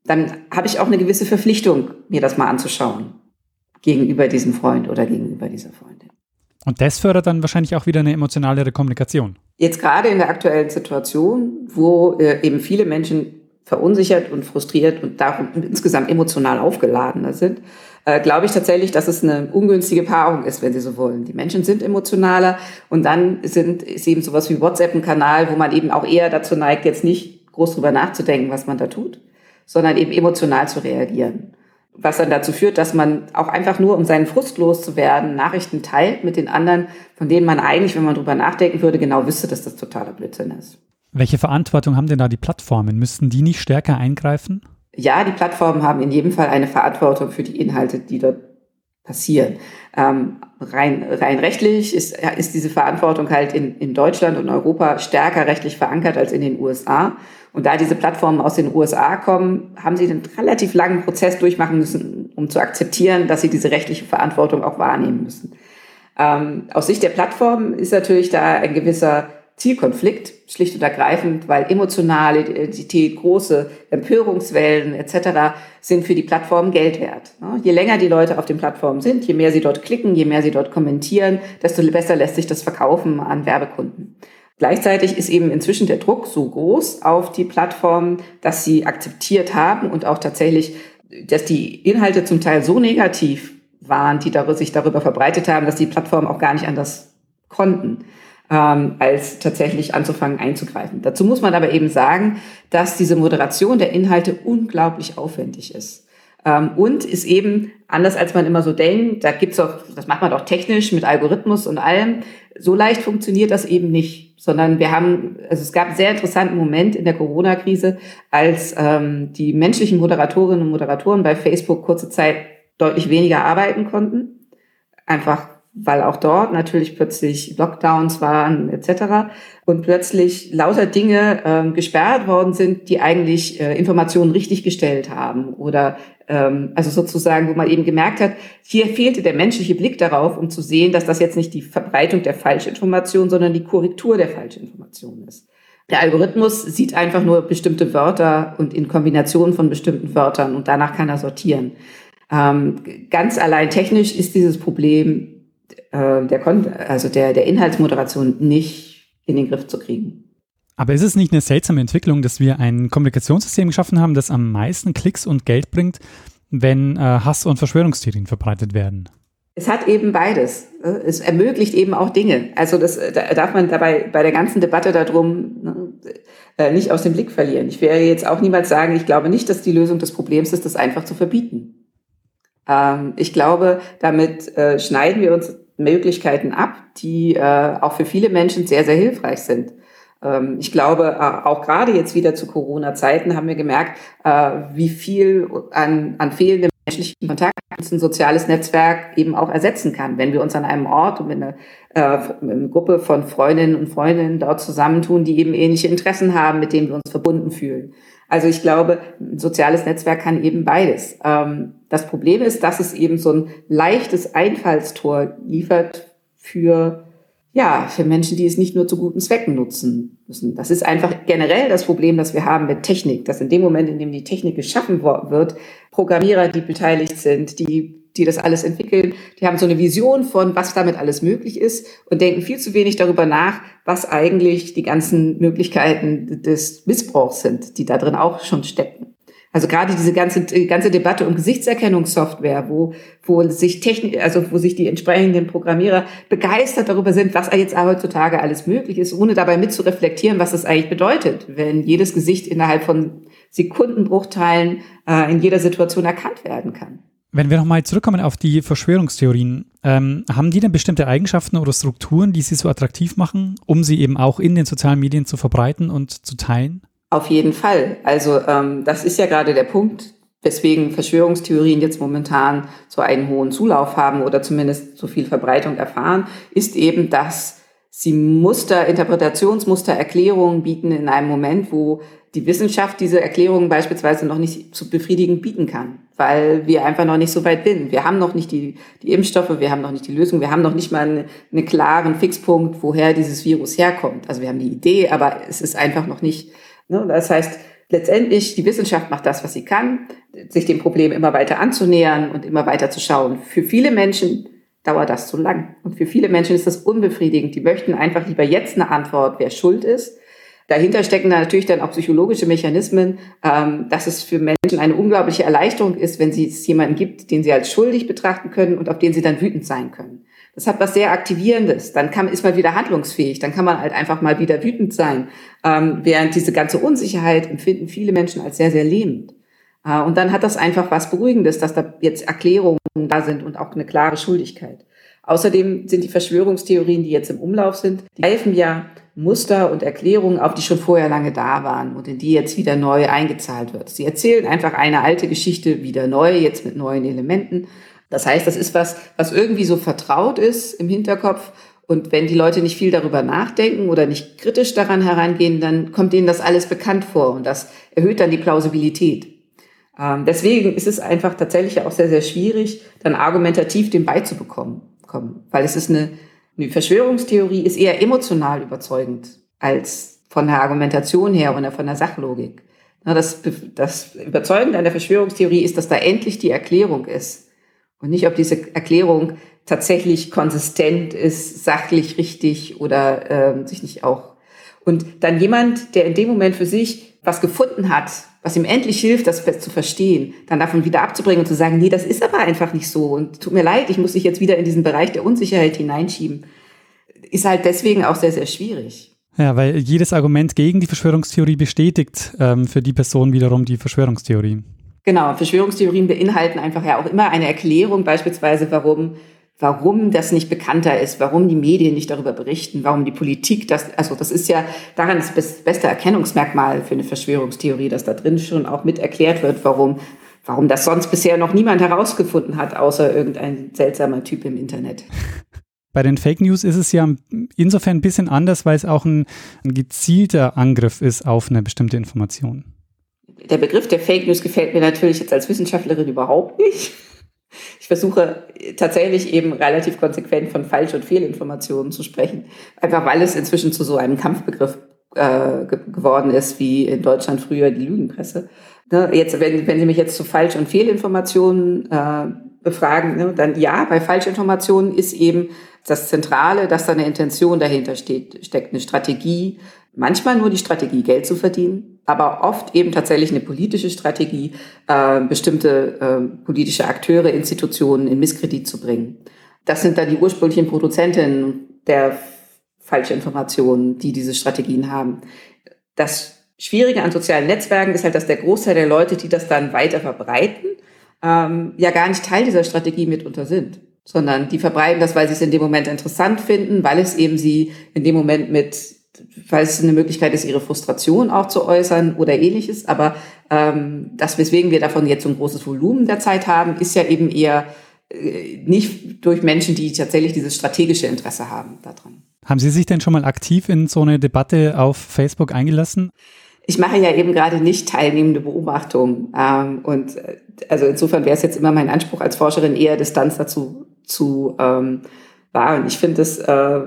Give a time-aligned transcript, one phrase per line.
[0.05, 3.15] dann habe ich auch eine gewisse Verpflichtung, mir das mal anzuschauen
[3.81, 6.09] gegenüber diesem Freund oder gegenüber dieser Freundin.
[6.65, 9.35] Und das fördert dann wahrscheinlich auch wieder eine emotionalere Kommunikation.
[9.57, 15.19] Jetzt gerade in der aktuellen Situation, wo äh, eben viele Menschen verunsichert und frustriert und
[15.19, 17.61] darum insgesamt emotional aufgeladener sind,
[18.05, 21.25] äh, glaube ich tatsächlich, dass es eine ungünstige Paarung ist, wenn Sie so wollen.
[21.25, 25.57] Die Menschen sind emotionaler und dann sind, ist eben sowas wie WhatsApp ein Kanal, wo
[25.57, 29.19] man eben auch eher dazu neigt, jetzt nicht groß drüber nachzudenken, was man da tut,
[29.65, 31.53] sondern eben emotional zu reagieren.
[31.93, 36.23] Was dann dazu führt, dass man auch einfach nur, um seinen Frust loszuwerden, Nachrichten teilt
[36.23, 39.63] mit den anderen, von denen man eigentlich, wenn man drüber nachdenken würde, genau wüsste, dass
[39.63, 40.79] das totaler Blödsinn ist.
[41.11, 42.97] Welche Verantwortung haben denn da die Plattformen?
[42.97, 44.61] Müssten die nicht stärker eingreifen?
[44.95, 48.37] Ja, die Plattformen haben in jedem Fall eine Verantwortung für die Inhalte, die dort
[49.03, 49.57] passieren.
[49.97, 55.47] Ähm, rein, rein rechtlich ist, ist diese Verantwortung halt in, in Deutschland und Europa stärker
[55.47, 57.17] rechtlich verankert als in den USA.
[57.53, 61.79] Und da diese Plattformen aus den USA kommen, haben sie einen relativ langen Prozess durchmachen
[61.79, 65.53] müssen, um zu akzeptieren, dass sie diese rechtliche Verantwortung auch wahrnehmen müssen.
[66.17, 71.71] Ähm, aus Sicht der Plattformen ist natürlich da ein gewisser Zielkonflikt, schlicht und ergreifend, weil
[71.71, 75.55] emotionale Identität, große Empörungswellen etc.
[75.79, 77.31] sind für die Plattformen Geld wert.
[77.63, 80.41] Je länger die Leute auf den Plattformen sind, je mehr sie dort klicken, je mehr
[80.41, 84.17] sie dort kommentieren, desto besser lässt sich das verkaufen an Werbekunden.
[84.57, 89.89] Gleichzeitig ist eben inzwischen der Druck so groß auf die Plattformen, dass sie akzeptiert haben
[89.89, 90.75] und auch tatsächlich,
[91.27, 95.85] dass die Inhalte zum Teil so negativ waren, die sich darüber verbreitet haben, dass die
[95.85, 97.13] Plattformen auch gar nicht anders
[97.47, 97.99] konnten
[98.51, 101.01] ähm, als tatsächlich anzufangen einzugreifen.
[101.01, 106.05] Dazu muss man aber eben sagen, dass diese Moderation der Inhalte unglaublich aufwendig ist.
[106.43, 110.21] Ähm, und ist eben anders als man immer so denkt, da gibt's auch, das macht
[110.21, 112.21] man doch technisch mit Algorithmus und allem.
[112.59, 116.57] So leicht funktioniert das eben nicht, sondern wir haben, also es gab einen sehr interessanten
[116.57, 117.99] Moment in der Corona-Krise,
[118.31, 122.35] als ähm, die menschlichen Moderatorinnen und Moderatoren bei Facebook kurze Zeit
[122.77, 124.47] deutlich weniger arbeiten konnten,
[125.05, 129.31] einfach weil auch dort natürlich plötzlich Lockdowns waren etc.
[129.65, 135.53] Und plötzlich lauter Dinge ähm, gesperrt worden sind, die eigentlich äh, Informationen richtig gestellt haben
[135.53, 140.37] oder ähm, also sozusagen, wo man eben gemerkt hat, hier fehlte der menschliche Blick darauf,
[140.37, 144.27] um zu sehen, dass das jetzt nicht die Verbreitung der Falschinformation, sondern die Korrektur der
[144.29, 145.47] Falschinformation ist.
[145.89, 150.95] Der Algorithmus sieht einfach nur bestimmte Wörter und in Kombination von bestimmten Wörtern und danach
[150.95, 151.73] kann er sortieren.
[152.29, 152.75] Ähm,
[153.09, 155.40] ganz allein technisch ist dieses Problem
[155.91, 160.25] äh, der, Kon also der, der Inhaltsmoderation nicht in den Griff zu kriegen.
[160.75, 164.51] Aber ist es nicht eine seltsame Entwicklung, dass wir ein Kommunikationssystem geschaffen haben, das am
[164.51, 165.99] meisten Klicks und Geld bringt,
[166.49, 169.09] wenn äh, Hass und Verschwörungstheorien verbreitet werden?
[169.53, 170.69] Es hat eben beides.
[170.81, 172.51] Es ermöglicht eben auch Dinge.
[172.55, 175.93] Also das da darf man dabei bei der ganzen Debatte darum ne,
[176.57, 177.67] äh, nicht aus dem Blick verlieren.
[177.67, 180.65] Ich werde jetzt auch niemals sagen, ich glaube nicht, dass die Lösung des Problems ist,
[180.65, 181.89] das einfach zu verbieten.
[182.67, 188.29] Ähm, ich glaube, damit äh, schneiden wir uns Möglichkeiten ab, die äh, auch für viele
[188.29, 189.73] Menschen sehr, sehr hilfreich sind.
[190.23, 194.89] Ähm, ich glaube, äh, auch gerade jetzt wieder zu Corona-Zeiten haben wir gemerkt, äh, wie
[194.89, 200.17] viel an, an fehlendem menschlichen Kontakt ein soziales Netzwerk eben auch ersetzen kann.
[200.17, 201.55] Wenn wir uns an einem Ort und mit einer,
[201.95, 206.73] äh, einer Gruppe von Freundinnen und Freundinnen dort zusammentun, die eben ähnliche Interessen haben, mit
[206.73, 207.93] denen wir uns verbunden fühlen.
[208.29, 211.17] Also ich glaube, ein soziales Netzwerk kann eben beides.
[211.23, 217.05] Ähm, das Problem ist, dass es eben so ein leichtes Einfallstor liefert für
[217.53, 220.55] ja, für Menschen, die es nicht nur zu guten Zwecken nutzen müssen.
[220.55, 223.89] Das ist einfach generell das Problem, das wir haben mit Technik, dass in dem Moment,
[223.89, 225.55] in dem die Technik geschaffen wird,
[225.91, 230.53] Programmierer, die beteiligt sind, die die das alles entwickeln, die haben so eine Vision von,
[230.53, 234.83] was damit alles möglich ist und denken viel zu wenig darüber nach, was eigentlich die
[234.83, 239.10] ganzen Möglichkeiten des Missbrauchs sind, die da drin auch schon stecken.
[239.53, 244.75] Also gerade diese ganze, ganze Debatte um Gesichtserkennungssoftware, wo, wo sich Technik, also wo sich
[244.75, 249.73] die entsprechenden Programmierer begeistert darüber sind, was jetzt heutzutage alles möglich ist, ohne dabei mit
[249.73, 255.59] zu reflektieren, was das eigentlich bedeutet, wenn jedes Gesicht innerhalb von Sekundenbruchteilen äh, in jeder
[255.59, 256.99] Situation erkannt werden kann.
[257.33, 262.33] Wenn wir nochmal zurückkommen auf die Verschwörungstheorien, ähm, haben die denn bestimmte Eigenschaften oder Strukturen,
[262.33, 265.89] die sie so attraktiv machen, um sie eben auch in den sozialen Medien zu verbreiten
[265.89, 266.81] und zu teilen?
[267.11, 267.97] Auf jeden Fall.
[268.03, 273.51] Also ähm, das ist ja gerade der Punkt, weswegen Verschwörungstheorien jetzt momentan so einen hohen
[273.51, 280.63] Zulauf haben oder zumindest so viel Verbreitung erfahren, ist eben, dass sie Muster, Interpretationsmuster, Erklärungen
[280.63, 282.01] bieten in einem Moment, wo
[282.33, 287.17] die Wissenschaft diese Erklärungen beispielsweise noch nicht zu befriedigen bieten kann, weil wir einfach noch
[287.17, 287.91] nicht so weit sind.
[287.91, 290.61] Wir haben noch nicht die, die Impfstoffe, wir haben noch nicht die Lösung, wir haben
[290.61, 294.29] noch nicht mal einen, einen klaren Fixpunkt, woher dieses Virus herkommt.
[294.29, 296.51] Also wir haben die Idee, aber es ist einfach noch nicht?
[296.87, 300.07] Das heißt, letztendlich, die Wissenschaft macht das, was sie kann,
[300.49, 303.39] sich dem Problem immer weiter anzunähern und immer weiter zu schauen.
[303.39, 304.47] Für viele Menschen
[304.83, 305.75] dauert das zu lang.
[305.83, 307.53] Und für viele Menschen ist das unbefriedigend.
[307.55, 310.17] Die möchten einfach lieber jetzt eine Antwort, wer schuld ist.
[310.67, 315.43] Dahinter stecken da natürlich dann auch psychologische Mechanismen, ähm, dass es für Menschen eine unglaubliche
[315.43, 319.11] Erleichterung ist, wenn es jemanden gibt, den sie als schuldig betrachten können und auf den
[319.11, 320.25] sie dann wütend sein können.
[320.55, 321.93] Das hat was sehr Aktivierendes.
[321.93, 323.39] Dann kann, ist man wieder handlungsfähig.
[323.39, 325.29] Dann kann man halt einfach mal wieder wütend sein.
[325.63, 329.33] Ähm, während diese ganze Unsicherheit empfinden viele Menschen als sehr, sehr lähmend.
[329.85, 333.57] Äh, und dann hat das einfach was Beruhigendes, dass da jetzt Erklärungen da sind und
[333.57, 334.85] auch eine klare Schuldigkeit.
[335.23, 340.39] Außerdem sind die Verschwörungstheorien, die jetzt im Umlauf sind, die helfen ja Muster und Erklärungen
[340.39, 343.89] auf, die schon vorher lange da waren und in die jetzt wieder neu eingezahlt wird.
[343.89, 347.67] Sie erzählen einfach eine alte Geschichte wieder neu, jetzt mit neuen Elementen
[348.11, 351.53] das heißt, das ist was, was irgendwie so vertraut ist im Hinterkopf.
[351.87, 356.13] Und wenn die Leute nicht viel darüber nachdenken oder nicht kritisch daran herangehen, dann kommt
[356.13, 359.27] ihnen das alles bekannt vor und das erhöht dann die Plausibilität.
[359.97, 365.47] Ähm, deswegen ist es einfach tatsächlich auch sehr, sehr schwierig, dann argumentativ dem beizubekommen, kommen,
[365.49, 366.11] weil es ist eine,
[366.57, 372.63] eine Verschwörungstheorie ist eher emotional überzeugend als von der Argumentation her oder von der Sachlogik.
[373.03, 373.41] Das,
[373.73, 377.50] das Überzeugende an der Verschwörungstheorie ist, dass da endlich die Erklärung ist
[378.01, 379.33] und nicht, ob diese Erklärung
[379.65, 384.35] tatsächlich konsistent ist, sachlich richtig oder ähm, sich nicht auch.
[384.83, 388.11] Und dann jemand, der in dem Moment für sich was gefunden hat,
[388.41, 391.89] was ihm endlich hilft, das zu verstehen, dann davon wieder abzubringen und zu sagen, nee,
[391.89, 394.57] das ist aber einfach nicht so und tut mir leid, ich muss dich jetzt wieder
[394.57, 396.45] in diesen Bereich der Unsicherheit hineinschieben,
[397.29, 399.15] ist halt deswegen auch sehr, sehr schwierig.
[399.37, 404.63] Ja, weil jedes Argument gegen die Verschwörungstheorie bestätigt ähm, für die Person wiederum die Verschwörungstheorie.
[405.03, 409.15] Genau, Verschwörungstheorien beinhalten einfach ja auch immer eine Erklärung, beispielsweise warum
[409.61, 413.93] warum das nicht bekannter ist, warum die Medien nicht darüber berichten, warum die Politik das,
[413.95, 418.65] also das ist ja daran das beste Erkennungsmerkmal für eine Verschwörungstheorie, dass da drin schon
[418.65, 419.99] auch mit erklärt wird, warum,
[420.45, 425.03] warum das sonst bisher noch niemand herausgefunden hat, außer irgendein seltsamer Typ im Internet.
[425.93, 427.07] Bei den Fake News ist es ja
[427.55, 429.25] insofern ein bisschen anders, weil es auch ein,
[429.63, 432.63] ein gezielter Angriff ist auf eine bestimmte Information.
[433.49, 436.93] Der Begriff der Fake News gefällt mir natürlich jetzt als Wissenschaftlerin überhaupt nicht.
[437.79, 442.45] Ich versuche tatsächlich eben relativ konsequent von Falsch- und Fehlinformationen zu sprechen,
[442.79, 444.77] einfach weil es inzwischen zu so einem Kampfbegriff
[445.15, 448.49] äh, geworden ist, wie in Deutschland früher die Lügenpresse.
[448.91, 452.27] Ne, jetzt, wenn, wenn Sie mich jetzt zu Falsch- und Fehlinformationen äh,
[452.63, 455.49] befragen, ne, dann ja, bei Falschinformationen ist eben
[455.85, 459.59] das Zentrale, dass da eine Intention dahinter steht, steckt, eine Strategie,
[459.95, 464.53] manchmal nur die Strategie, Geld zu verdienen, aber oft eben tatsächlich eine politische Strategie,
[464.87, 469.17] äh, bestimmte äh, politische Akteure, Institutionen in Misskredit zu bringen.
[469.65, 472.17] Das sind dann die ursprünglichen Produzentinnen der
[472.79, 475.21] Falschinformationen, die diese Strategien haben.
[475.95, 479.73] Das Schwierige an sozialen Netzwerken ist halt, dass der Großteil der Leute, die das dann
[479.73, 480.69] weiter verbreiten,
[481.23, 485.33] ähm, ja gar nicht Teil dieser Strategie mitunter sind, sondern die verbreiten das, weil sie
[485.33, 488.77] es in dem Moment interessant finden, weil es eben sie in dem Moment mit,
[489.49, 492.87] weil es eine Möglichkeit ist, ihre Frustration auch zu äußern oder ähnliches.
[492.87, 493.15] Aber
[493.49, 497.03] ähm, das, weswegen wir davon jetzt so ein großes Volumen der Zeit haben, ist ja
[497.03, 497.65] eben eher
[498.09, 502.23] äh, nicht durch Menschen, die tatsächlich dieses strategische Interesse haben daran.
[502.45, 506.11] Haben Sie sich denn schon mal aktiv in so eine Debatte auf Facebook eingelassen?
[506.67, 509.33] ich mache ja eben gerade nicht teilnehmende Beobachtungen.
[509.37, 510.37] Ähm, und äh,
[510.69, 515.01] also insofern wäre es jetzt immer mein Anspruch als Forscherin, eher Distanz dazu zu ähm,
[515.51, 515.85] wahren.
[515.87, 516.81] Ich finde das, äh,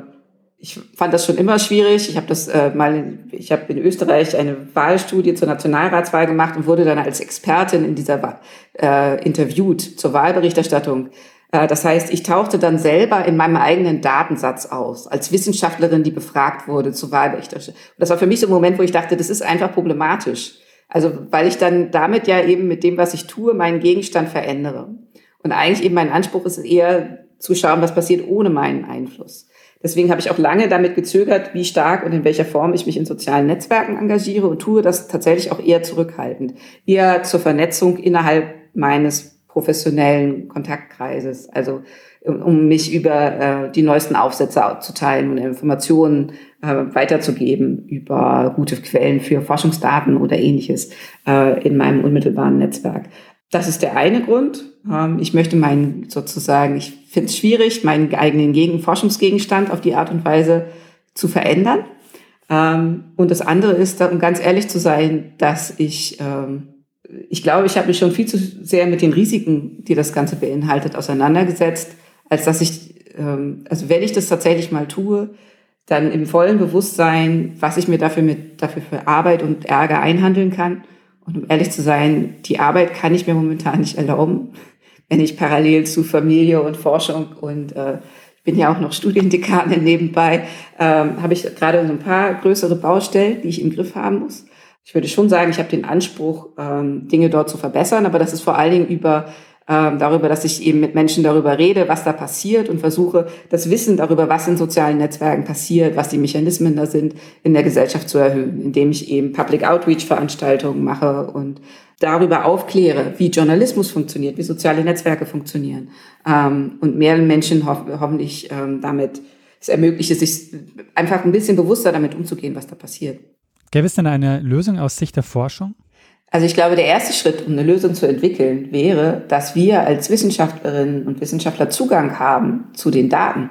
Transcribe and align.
ich 0.64 0.80
fand 0.96 1.12
das 1.12 1.26
schon 1.26 1.36
immer 1.36 1.58
schwierig. 1.58 2.08
Ich 2.08 2.16
habe 2.16 2.26
das 2.26 2.48
äh, 2.48 2.70
mal, 2.70 3.18
ich 3.32 3.52
habe 3.52 3.70
in 3.70 3.76
Österreich 3.76 4.34
eine 4.34 4.56
Wahlstudie 4.74 5.34
zur 5.34 5.46
Nationalratswahl 5.46 6.26
gemacht 6.26 6.56
und 6.56 6.66
wurde 6.66 6.86
dann 6.86 6.96
als 6.96 7.20
Expertin 7.20 7.84
in 7.84 7.94
dieser 7.94 8.40
äh, 8.80 9.22
interviewt 9.22 9.82
zur 9.82 10.14
Wahlberichterstattung. 10.14 11.10
Äh, 11.52 11.66
das 11.66 11.84
heißt, 11.84 12.10
ich 12.10 12.22
tauchte 12.22 12.58
dann 12.58 12.78
selber 12.78 13.26
in 13.26 13.36
meinem 13.36 13.56
eigenen 13.56 14.00
Datensatz 14.00 14.64
aus, 14.64 15.06
als 15.06 15.32
Wissenschaftlerin, 15.32 16.02
die 16.02 16.10
befragt 16.10 16.66
wurde 16.66 16.92
zu 16.92 17.12
Wahlberichterstattung. 17.12 17.78
Das 17.98 18.08
war 18.08 18.16
für 18.16 18.26
mich 18.26 18.40
so 18.40 18.46
ein 18.46 18.52
Moment, 18.52 18.78
wo 18.78 18.82
ich 18.82 18.92
dachte, 18.92 19.18
das 19.18 19.28
ist 19.28 19.42
einfach 19.42 19.70
problematisch. 19.74 20.54
Also, 20.88 21.12
weil 21.30 21.46
ich 21.46 21.58
dann 21.58 21.90
damit 21.90 22.26
ja 22.26 22.42
eben 22.42 22.68
mit 22.68 22.84
dem, 22.84 22.96
was 22.96 23.12
ich 23.12 23.26
tue, 23.26 23.52
meinen 23.52 23.80
Gegenstand 23.80 24.30
verändere. 24.30 24.94
Und 25.42 25.52
eigentlich 25.52 25.84
eben 25.84 25.94
mein 25.94 26.10
Anspruch 26.10 26.46
ist 26.46 26.56
eher 26.56 27.18
zu 27.38 27.54
schauen, 27.54 27.82
was 27.82 27.94
passiert 27.94 28.26
ohne 28.26 28.48
meinen 28.48 28.86
Einfluss. 28.86 29.46
Deswegen 29.84 30.10
habe 30.10 30.20
ich 30.20 30.30
auch 30.30 30.38
lange 30.38 30.66
damit 30.68 30.94
gezögert, 30.94 31.52
wie 31.52 31.64
stark 31.64 32.06
und 32.06 32.12
in 32.12 32.24
welcher 32.24 32.46
Form 32.46 32.72
ich 32.72 32.86
mich 32.86 32.96
in 32.96 33.04
sozialen 33.04 33.46
Netzwerken 33.46 33.98
engagiere 33.98 34.48
und 34.48 34.60
tue 34.60 34.80
das 34.80 35.08
tatsächlich 35.08 35.52
auch 35.52 35.60
eher 35.60 35.82
zurückhaltend. 35.82 36.54
Eher 36.86 37.22
zur 37.22 37.38
Vernetzung 37.38 37.98
innerhalb 37.98 38.46
meines 38.72 39.42
professionellen 39.46 40.48
Kontaktkreises. 40.48 41.50
Also 41.50 41.82
um 42.22 42.66
mich 42.66 42.94
über 42.94 43.66
äh, 43.66 43.72
die 43.72 43.82
neuesten 43.82 44.16
Aufsätze 44.16 44.78
zu 44.80 44.94
teilen 44.94 45.30
und 45.30 45.36
Informationen 45.38 46.32
äh, 46.62 46.66
weiterzugeben 46.94 47.86
über 47.86 48.54
gute 48.56 48.76
Quellen 48.76 49.20
für 49.20 49.42
Forschungsdaten 49.42 50.16
oder 50.16 50.38
ähnliches 50.38 50.90
äh, 51.26 51.62
in 51.62 51.76
meinem 51.76 52.02
unmittelbaren 52.02 52.56
Netzwerk. 52.56 53.04
Das 53.54 53.68
ist 53.68 53.82
der 53.82 53.96
eine 53.96 54.20
Grund. 54.20 54.64
Ähm, 54.90 55.20
ich 55.20 55.32
möchte 55.32 55.54
meinen 55.54 56.10
sozusagen, 56.10 56.76
ich 56.76 56.92
finde 57.08 57.28
es 57.28 57.36
schwierig, 57.36 57.84
meinen 57.84 58.12
eigenen 58.12 58.52
Gegen 58.52 58.80
Forschungsgegenstand 58.80 59.70
auf 59.70 59.80
die 59.80 59.94
Art 59.94 60.10
und 60.10 60.24
Weise 60.24 60.64
zu 61.14 61.28
verändern. 61.28 61.84
Ähm, 62.50 63.04
und 63.14 63.30
das 63.30 63.42
andere 63.42 63.74
ist, 63.74 64.00
um 64.00 64.18
ganz 64.18 64.44
ehrlich 64.44 64.66
zu 64.66 64.80
sein, 64.80 65.34
dass 65.38 65.74
ich 65.78 66.18
ähm, 66.20 66.70
ich 67.30 67.44
glaube, 67.44 67.66
ich 67.66 67.76
habe 67.76 67.86
mich 67.86 67.98
schon 67.98 68.10
viel 68.10 68.26
zu 68.26 68.38
sehr 68.38 68.86
mit 68.86 69.02
den 69.02 69.12
Risiken, 69.12 69.84
die 69.84 69.94
das 69.94 70.12
Ganze 70.12 70.34
beinhaltet, 70.34 70.96
auseinandergesetzt, 70.96 71.92
als 72.28 72.44
dass 72.44 72.60
ich, 72.60 72.94
also 73.68 73.88
wenn 73.88 74.02
ich 74.02 74.12
das 74.12 74.28
tatsächlich 74.28 74.72
mal 74.72 74.88
tue, 74.88 75.34
dann 75.86 76.10
im 76.10 76.26
vollen 76.26 76.58
Bewusstsein, 76.58 77.52
was 77.60 77.76
ich 77.76 77.86
mir 77.88 77.98
dafür 77.98 78.22
mit, 78.22 78.62
dafür 78.62 78.82
für 78.82 79.06
Arbeit 79.06 79.42
und 79.42 79.66
Ärger 79.66 80.00
einhandeln 80.00 80.50
kann. 80.50 80.82
Und 81.26 81.38
um 81.38 81.44
ehrlich 81.48 81.70
zu 81.70 81.82
sein, 81.82 82.36
die 82.44 82.58
Arbeit 82.58 82.94
kann 82.94 83.14
ich 83.14 83.26
mir 83.26 83.34
momentan 83.34 83.80
nicht 83.80 83.96
erlauben, 83.96 84.52
wenn 85.08 85.20
ich 85.20 85.36
parallel 85.36 85.84
zu 85.84 86.02
Familie 86.02 86.62
und 86.62 86.76
Forschung 86.76 87.28
und 87.40 87.76
äh, 87.76 87.98
ich 88.36 88.42
bin 88.42 88.58
ja 88.58 88.74
auch 88.74 88.78
noch 88.78 88.92
Studiendekanin 88.92 89.82
nebenbei, 89.82 90.44
ähm, 90.78 91.22
habe 91.22 91.32
ich 91.32 91.42
gerade 91.54 91.86
so 91.86 91.92
ein 91.92 91.98
paar 91.98 92.34
größere 92.34 92.76
Baustellen, 92.76 93.40
die 93.42 93.48
ich 93.48 93.62
im 93.62 93.70
Griff 93.70 93.94
haben 93.94 94.18
muss. 94.18 94.44
Ich 94.84 94.94
würde 94.94 95.08
schon 95.08 95.30
sagen, 95.30 95.50
ich 95.50 95.58
habe 95.58 95.70
den 95.70 95.86
Anspruch, 95.86 96.50
ähm, 96.58 97.08
Dinge 97.08 97.30
dort 97.30 97.48
zu 97.48 97.56
verbessern, 97.56 98.04
aber 98.04 98.18
das 98.18 98.34
ist 98.34 98.42
vor 98.42 98.58
allen 98.58 98.72
Dingen 98.72 98.88
über 98.88 99.32
ähm, 99.66 99.98
darüber, 99.98 100.28
dass 100.28 100.44
ich 100.44 100.62
eben 100.62 100.80
mit 100.80 100.94
Menschen 100.94 101.24
darüber 101.24 101.58
rede, 101.58 101.88
was 101.88 102.04
da 102.04 102.12
passiert 102.12 102.68
und 102.68 102.80
versuche, 102.80 103.28
das 103.48 103.70
Wissen 103.70 103.96
darüber, 103.96 104.28
was 104.28 104.46
in 104.46 104.58
sozialen 104.58 104.98
Netzwerken 104.98 105.44
passiert, 105.44 105.96
was 105.96 106.10
die 106.10 106.18
Mechanismen 106.18 106.76
da 106.76 106.84
sind, 106.84 107.14
in 107.42 107.54
der 107.54 107.62
Gesellschaft 107.62 108.08
zu 108.08 108.18
erhöhen, 108.18 108.60
indem 108.60 108.90
ich 108.90 109.10
eben 109.10 109.32
Public 109.32 109.64
Outreach 109.66 110.04
Veranstaltungen 110.04 110.84
mache 110.84 111.28
und 111.28 111.62
darüber 112.00 112.44
aufkläre, 112.44 113.14
wie 113.16 113.28
Journalismus 113.28 113.90
funktioniert, 113.90 114.36
wie 114.36 114.42
soziale 114.42 114.84
Netzwerke 114.84 115.24
funktionieren 115.24 115.88
ähm, 116.26 116.72
und 116.80 116.98
mehr 116.98 117.16
Menschen 117.16 117.66
ho 117.66 117.86
hoffentlich 118.00 118.50
ähm, 118.50 118.82
damit 118.82 119.22
es 119.60 119.70
ermögliche, 119.70 120.14
sich 120.14 120.54
einfach 120.94 121.24
ein 121.24 121.32
bisschen 121.32 121.56
bewusster 121.56 121.90
damit 121.90 122.14
umzugehen, 122.14 122.54
was 122.54 122.66
da 122.66 122.74
passiert. 122.74 123.20
Gäbe 123.70 123.86
es 123.86 123.94
denn 123.94 124.06
eine 124.06 124.40
Lösung 124.40 124.78
aus 124.78 124.96
Sicht 124.96 125.16
der 125.16 125.22
Forschung? 125.22 125.74
Also 126.34 126.46
ich 126.46 126.54
glaube, 126.54 126.74
der 126.74 126.86
erste 126.86 127.12
Schritt, 127.12 127.46
um 127.46 127.52
eine 127.52 127.62
Lösung 127.62 127.94
zu 127.94 128.08
entwickeln, 128.08 128.72
wäre, 128.72 129.22
dass 129.28 129.54
wir 129.54 129.82
als 129.82 130.10
Wissenschaftlerinnen 130.10 131.06
und 131.06 131.20
Wissenschaftler 131.20 131.70
Zugang 131.70 132.18
haben 132.18 132.72
zu 132.74 132.90
den 132.90 133.08
Daten. 133.08 133.50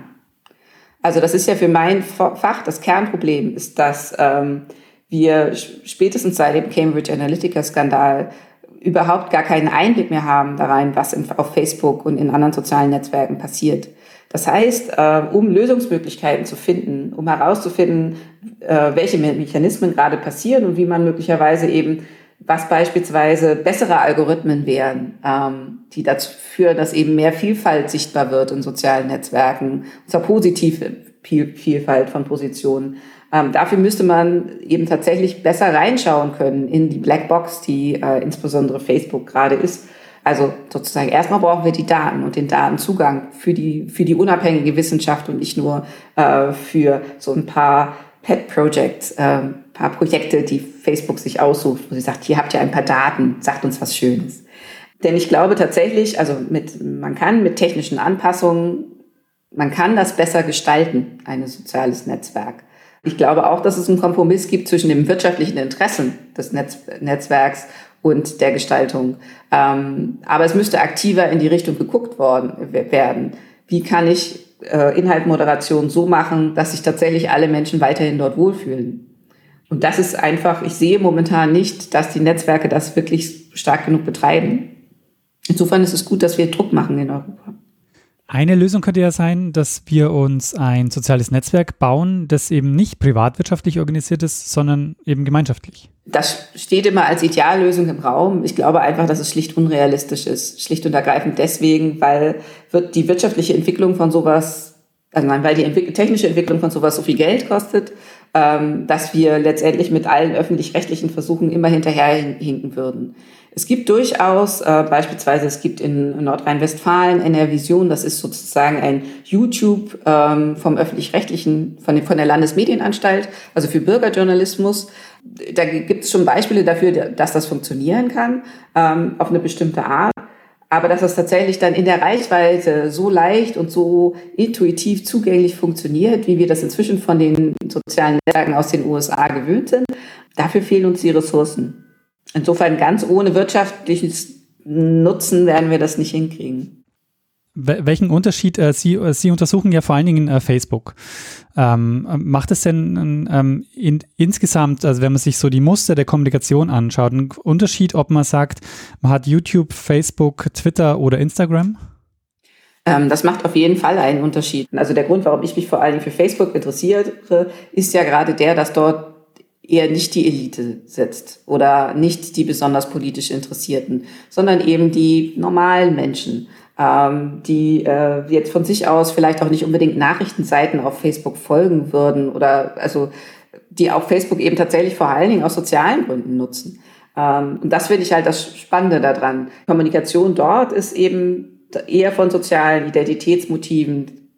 Also 1.02 1.22
das 1.22 1.34
ist 1.34 1.48
ja 1.48 1.56
für 1.56 1.70
mein 1.70 2.04
Fach 2.04 2.62
das 2.62 2.82
Kernproblem, 2.82 3.56
ist, 3.56 3.80
dass 3.80 4.14
ähm, 4.20 4.64
wir 5.08 5.56
spätestens 5.56 6.36
seit 6.36 6.56
dem 6.56 6.70
Cambridge 6.70 7.14
Analytica-Skandal 7.14 8.32
überhaupt 8.82 9.32
gar 9.32 9.44
keinen 9.44 9.70
Einblick 9.70 10.10
mehr 10.10 10.26
haben 10.26 10.58
da 10.58 10.66
rein, 10.66 10.94
was 10.94 11.14
in, 11.14 11.32
auf 11.38 11.54
Facebook 11.54 12.06
und 12.06 12.18
in 12.18 12.32
anderen 12.32 12.52
sozialen 12.52 12.90
Netzwerken 12.90 13.38
passiert. 13.38 13.88
Das 14.28 14.46
heißt, 14.46 14.98
äh, 14.98 15.22
um 15.32 15.50
Lösungsmöglichkeiten 15.50 16.44
zu 16.44 16.58
finden, 16.58 17.14
um 17.14 17.30
herauszufinden, 17.30 18.18
äh, 18.60 18.92
welche 18.94 19.20
Mechanismen 19.20 19.94
gerade 19.94 20.18
passieren 20.18 20.66
und 20.66 20.76
wie 20.76 20.86
man 20.86 21.06
möglicherweise 21.06 21.68
eben, 21.68 22.06
was 22.46 22.70
beispielsweise 22.70 23.56
bessere 23.56 24.00
Algorithmen 24.00 24.66
wären, 24.66 25.20
ähm, 25.26 25.80
die 25.94 26.04
dazu 26.04 26.32
führen, 26.32 26.78
dass 26.78 26.94
eben 26.94 27.16
mehr 27.16 27.34
Vielfalt 27.34 27.90
sichtbar 27.90 28.32
wird 28.32 28.52
in 28.52 28.62
sozialen 28.62 29.08
Netzwerken, 29.08 29.86
und 30.04 30.10
zwar 30.10 30.22
positive 30.22 30.92
Vielfalt 31.24 32.10
von 32.10 32.26
Positionen. 32.26 32.98
Ähm, 33.32 33.52
dafür 33.52 33.78
müsste 33.78 34.04
man 34.04 34.60
eben 34.62 34.86
tatsächlich 34.86 35.42
besser 35.42 35.74
reinschauen 35.74 36.34
können 36.34 36.68
in 36.68 36.90
die 36.90 37.00
Blackbox, 37.00 37.62
die 37.62 37.96
äh, 38.02 38.22
insbesondere 38.22 38.80
Facebook 38.80 39.28
gerade 39.28 39.56
ist 39.56 39.88
also 40.24 40.54
sozusagen 40.72 41.10
erstmal 41.10 41.40
brauchen 41.40 41.66
wir 41.66 41.72
die 41.72 41.86
Daten 41.86 42.24
und 42.24 42.36
den 42.36 42.48
Datenzugang 42.48 43.32
für 43.32 43.54
die, 43.54 43.90
für 43.90 44.06
die 44.06 44.16
unabhängige 44.16 44.76
Wissenschaft 44.76 45.28
und 45.28 45.40
nicht 45.40 45.58
nur 45.58 45.86
äh, 46.16 46.54
für 46.54 47.02
so 47.20 47.34
ein 47.34 47.46
paar 47.46 47.98
Pet 48.22 48.48
Projects, 48.48 49.12
äh, 49.12 49.40
paar 49.74 49.92
Projekte, 49.92 50.44
die 50.44 50.60
Facebook 50.60 51.20
sich 51.20 51.40
aussucht, 51.40 51.84
wo 51.90 51.96
sie 51.96 52.02
sagt, 52.02 52.24
hier 52.24 52.38
habt 52.38 52.54
ihr 52.54 52.62
ein 52.62 52.72
paar 52.72 52.84
Daten, 52.84 53.38
sagt 53.40 53.66
uns 53.66 53.82
was 53.82 53.96
Schönes. 53.96 54.44
Denn 55.04 55.16
ich 55.16 55.30
glaube 55.30 55.56
tatsächlich, 55.56 56.20
also 56.20 56.36
mit, 56.50 56.82
man 56.82 57.16
kann 57.16 57.44
mit 57.44 57.56
technischen 57.58 58.00
Anpassungen, 58.00 58.86
man 59.52 59.72
kann 59.72 59.96
das 59.96 60.16
besser 60.16 60.44
gestalten, 60.44 61.20
ein 61.26 61.46
soziales 61.46 62.08
Netzwerk. 62.08 62.64
Ich 63.04 63.18
glaube 63.18 63.50
auch, 63.50 63.62
dass 63.62 63.78
es 63.78 63.90
einen 63.90 64.00
Kompromiss 64.00 64.48
gibt 64.48 64.68
zwischen 64.68 64.90
dem 64.90 65.08
wirtschaftlichen 65.08 65.58
Interessen 65.58 66.18
des 66.38 66.54
Netz 66.54 66.80
Netzwerks 67.02 67.68
und 68.02 68.40
der 68.40 68.54
Gestaltung. 68.54 69.18
Ähm, 69.52 70.20
aber 70.26 70.46
es 70.46 70.56
müsste 70.56 70.80
aktiver 70.80 71.30
in 71.30 71.40
die 71.40 71.48
Richtung 71.48 71.78
geguckt 71.78 72.18
worden 72.18 72.72
werden. 72.72 73.34
Wie 73.68 73.84
kann 73.84 74.08
ich 74.08 74.44
äh, 74.64 74.98
Inhaltmoderation 74.98 75.90
so 75.90 76.06
machen, 76.06 76.56
dass 76.56 76.72
sich 76.72 76.82
tatsächlich 76.82 77.30
alle 77.30 77.48
Menschen 77.48 77.82
weiterhin 77.82 78.18
dort 78.18 78.38
wohlfühlen. 78.38 79.13
Und 79.74 79.84
das 79.84 79.98
ist 79.98 80.14
einfach, 80.14 80.62
ich 80.62 80.74
sehe 80.74 81.00
momentan 81.00 81.52
nicht, 81.52 81.96
dass 81.96 82.14
die 82.14 82.20
Netzwerke 82.20 82.70
das 82.70 82.96
wirklich 82.96 83.50
stark 83.56 83.88
genug 83.88 84.06
betreiben. 84.06 84.70
Insofern 85.48 85.82
ist 85.82 85.94
es 85.94 86.06
gut, 86.06 86.22
dass 86.22 86.38
wir 86.38 86.52
Druck 86.52 86.74
machen 86.74 87.00
in 87.00 87.10
Europa. 87.10 87.56
Eine 88.28 88.54
Lösung 88.54 88.82
könnte 88.82 89.02
ja 89.02 89.10
sein, 89.10 89.52
dass 89.52 89.82
wir 89.88 90.12
uns 90.12 90.54
ein 90.54 90.92
soziales 90.92 91.32
Netzwerk 91.32 91.80
bauen, 91.80 92.28
das 92.28 92.52
eben 92.52 92.76
nicht 92.76 93.00
privatwirtschaftlich 93.00 93.80
organisiert 93.80 94.22
ist, 94.22 94.52
sondern 94.52 94.96
eben 95.08 95.26
gemeinschaftlich. 95.26 95.90
Das 96.06 96.50
steht 96.54 96.86
immer 96.86 97.08
als 97.08 97.24
Ideallösung 97.24 97.90
im 97.90 97.98
Raum. 97.98 98.44
Ich 98.44 98.56
glaube 98.56 98.80
einfach, 98.80 99.08
dass 99.08 99.18
es 99.18 99.32
schlicht 99.32 99.58
unrealistisch 99.58 100.28
ist. 100.28 100.62
Schlicht 100.62 100.86
und 100.86 100.94
ergreifend 100.94 101.40
deswegen, 101.40 102.00
weil 102.00 102.42
wird 102.70 102.94
die 102.94 103.08
wirtschaftliche 103.08 103.56
Entwicklung 103.56 103.96
von 103.96 104.12
sowas, 104.12 104.76
also 105.12 105.28
nein, 105.28 105.44
weil 105.44 105.56
die 105.56 105.94
technische 105.94 106.28
Entwicklung 106.28 106.60
von 106.60 106.70
sowas 106.70 106.96
so 106.96 107.02
viel 107.02 107.18
Geld 107.18 107.50
kostet, 107.50 107.92
dass 108.34 109.14
wir 109.14 109.38
letztendlich 109.38 109.92
mit 109.92 110.08
allen 110.08 110.36
öffentlich-rechtlichen 110.36 111.12
Versuchen 111.12 111.52
immer 111.52 111.68
hinterherhinken 111.68 112.76
würden. 112.76 113.16
Es 113.56 113.68
gibt 113.68 113.90
durchaus, 113.90 114.62
äh, 114.62 114.86
beispielsweise 114.90 115.46
es 115.46 115.62
gibt 115.62 115.80
in 115.80 116.24
Nordrhein-Westfalen 116.24 117.22
NR-Vision, 117.22 117.90
das 117.90 118.04
ist 118.04 118.20
sozusagen 118.20 118.78
ein 118.78 119.04
YouTube 119.26 120.00
ähm, 120.06 120.58
vom 120.58 120.78
öffentlich-rechtlichen, 120.78 121.78
von, 121.84 122.02
von 122.02 122.18
der 122.18 122.26
Landesmedienanstalt, 122.26 123.30
also 123.54 123.68
für 123.68 123.80
Bürgerjournalismus. 123.80 124.88
Da 125.54 125.66
gibt 125.66 126.04
es 126.04 126.12
schon 126.12 126.26
Beispiele 126.26 126.64
dafür, 126.64 126.92
dass 126.92 127.34
das 127.34 127.46
funktionieren 127.46 128.08
kann, 128.08 128.44
ähm, 128.76 129.16
auf 129.20 129.30
eine 129.30 129.40
bestimmte 129.40 129.86
Art. 129.86 130.13
Aber 130.74 130.88
dass 130.88 131.02
das 131.02 131.14
tatsächlich 131.14 131.60
dann 131.60 131.76
in 131.76 131.86
der 131.86 132.02
Reichweite 132.02 132.90
so 132.90 133.08
leicht 133.08 133.58
und 133.58 133.70
so 133.70 134.16
intuitiv 134.36 135.06
zugänglich 135.06 135.56
funktioniert, 135.56 136.26
wie 136.26 136.40
wir 136.40 136.48
das 136.48 136.64
inzwischen 136.64 136.98
von 136.98 137.20
den 137.20 137.54
sozialen 137.72 138.18
Netzwerken 138.26 138.56
aus 138.56 138.70
den 138.70 138.88
USA 138.88 139.28
gewöhnt 139.28 139.70
sind, 139.70 139.86
dafür 140.36 140.64
fehlen 140.64 140.86
uns 140.86 141.02
die 141.02 141.12
Ressourcen. 141.12 141.86
Insofern 142.34 142.78
ganz 142.78 143.06
ohne 143.08 143.36
wirtschaftliches 143.36 144.48
Nutzen 144.66 145.46
werden 145.46 145.70
wir 145.70 145.78
das 145.78 146.00
nicht 146.00 146.10
hinkriegen. 146.10 146.83
Welchen 147.56 148.10
Unterschied, 148.10 148.58
äh, 148.58 148.74
Sie, 148.74 148.96
äh, 148.96 149.14
Sie 149.14 149.30
untersuchen 149.30 149.72
ja 149.72 149.82
vor 149.82 149.96
allen 149.96 150.08
Dingen 150.08 150.28
äh, 150.28 150.40
Facebook. 150.40 150.96
Ähm, 151.56 152.08
macht 152.24 152.50
es 152.50 152.62
denn 152.62 153.30
ähm, 153.32 153.66
in, 153.76 154.00
insgesamt, 154.18 154.84
also 154.84 155.02
wenn 155.02 155.12
man 155.12 155.20
sich 155.20 155.38
so 155.38 155.50
die 155.50 155.60
Muster 155.60 155.94
der 155.94 156.06
Kommunikation 156.06 156.72
anschaut, 156.72 157.12
einen 157.12 157.30
Unterschied, 157.44 157.94
ob 157.94 158.10
man 158.10 158.24
sagt, 158.24 158.62
man 159.02 159.12
hat 159.12 159.28
YouTube, 159.28 159.72
Facebook, 159.72 160.48
Twitter 160.56 161.00
oder 161.00 161.20
Instagram? 161.20 161.78
Ähm, 162.86 163.08
das 163.08 163.24
macht 163.24 163.46
auf 163.46 163.56
jeden 163.56 163.78
Fall 163.78 164.00
einen 164.00 164.24
Unterschied. 164.24 164.68
Also 164.76 164.96
der 164.96 165.04
Grund, 165.04 165.24
warum 165.26 165.44
ich 165.44 165.56
mich 165.56 165.68
vor 165.68 165.80
allen 165.80 165.94
Dingen 165.94 166.04
für 166.04 166.12
Facebook 166.12 166.56
interessiere, 166.56 167.06
ist 167.72 167.94
ja 167.94 168.04
gerade 168.04 168.34
der, 168.34 168.56
dass 168.56 168.74
dort 168.74 169.14
eher 169.62 169.90
nicht 169.90 170.14
die 170.16 170.28
Elite 170.28 170.82
sitzt 170.86 171.44
oder 171.46 171.94
nicht 171.94 172.36
die 172.36 172.44
besonders 172.44 172.90
politisch 172.90 173.32
Interessierten, 173.32 174.06
sondern 174.30 174.60
eben 174.68 174.92
die 174.92 175.34
normalen 175.38 175.96
Menschen, 175.96 176.48
die 177.46 177.86
äh, 177.86 178.24
jetzt 178.30 178.52
von 178.52 178.66
sich 178.66 178.88
aus 178.88 179.12
vielleicht 179.12 179.42
auch 179.42 179.50
nicht 179.50 179.64
unbedingt 179.64 179.98
Nachrichtenseiten 179.98 180.80
auf 180.80 181.00
Facebook 181.00 181.38
folgen 181.38 181.94
würden 181.94 182.30
oder 182.30 182.76
also 182.78 183.10
die 183.70 183.92
auch 183.92 184.04
Facebook 184.04 184.40
eben 184.40 184.56
tatsächlich 184.56 184.96
vor 184.96 185.08
allen 185.08 185.30
Dingen 185.30 185.44
aus 185.44 185.56
sozialen 185.56 186.06
Gründen 186.06 186.38
nutzen. 186.38 186.80
Ähm, 187.16 187.60
und 187.62 187.70
das 187.70 187.88
finde 187.88 188.04
ich 188.04 188.14
halt 188.14 188.26
das 188.26 188.58
Spannende 188.58 189.02
daran. 189.02 189.50
Kommunikation 189.68 190.36
dort 190.36 190.72
ist 190.72 190.94
eben 190.94 191.68
eher 191.88 192.12
von 192.12 192.30
sozialen 192.30 192.88
Identitätsmotiven 192.88 194.30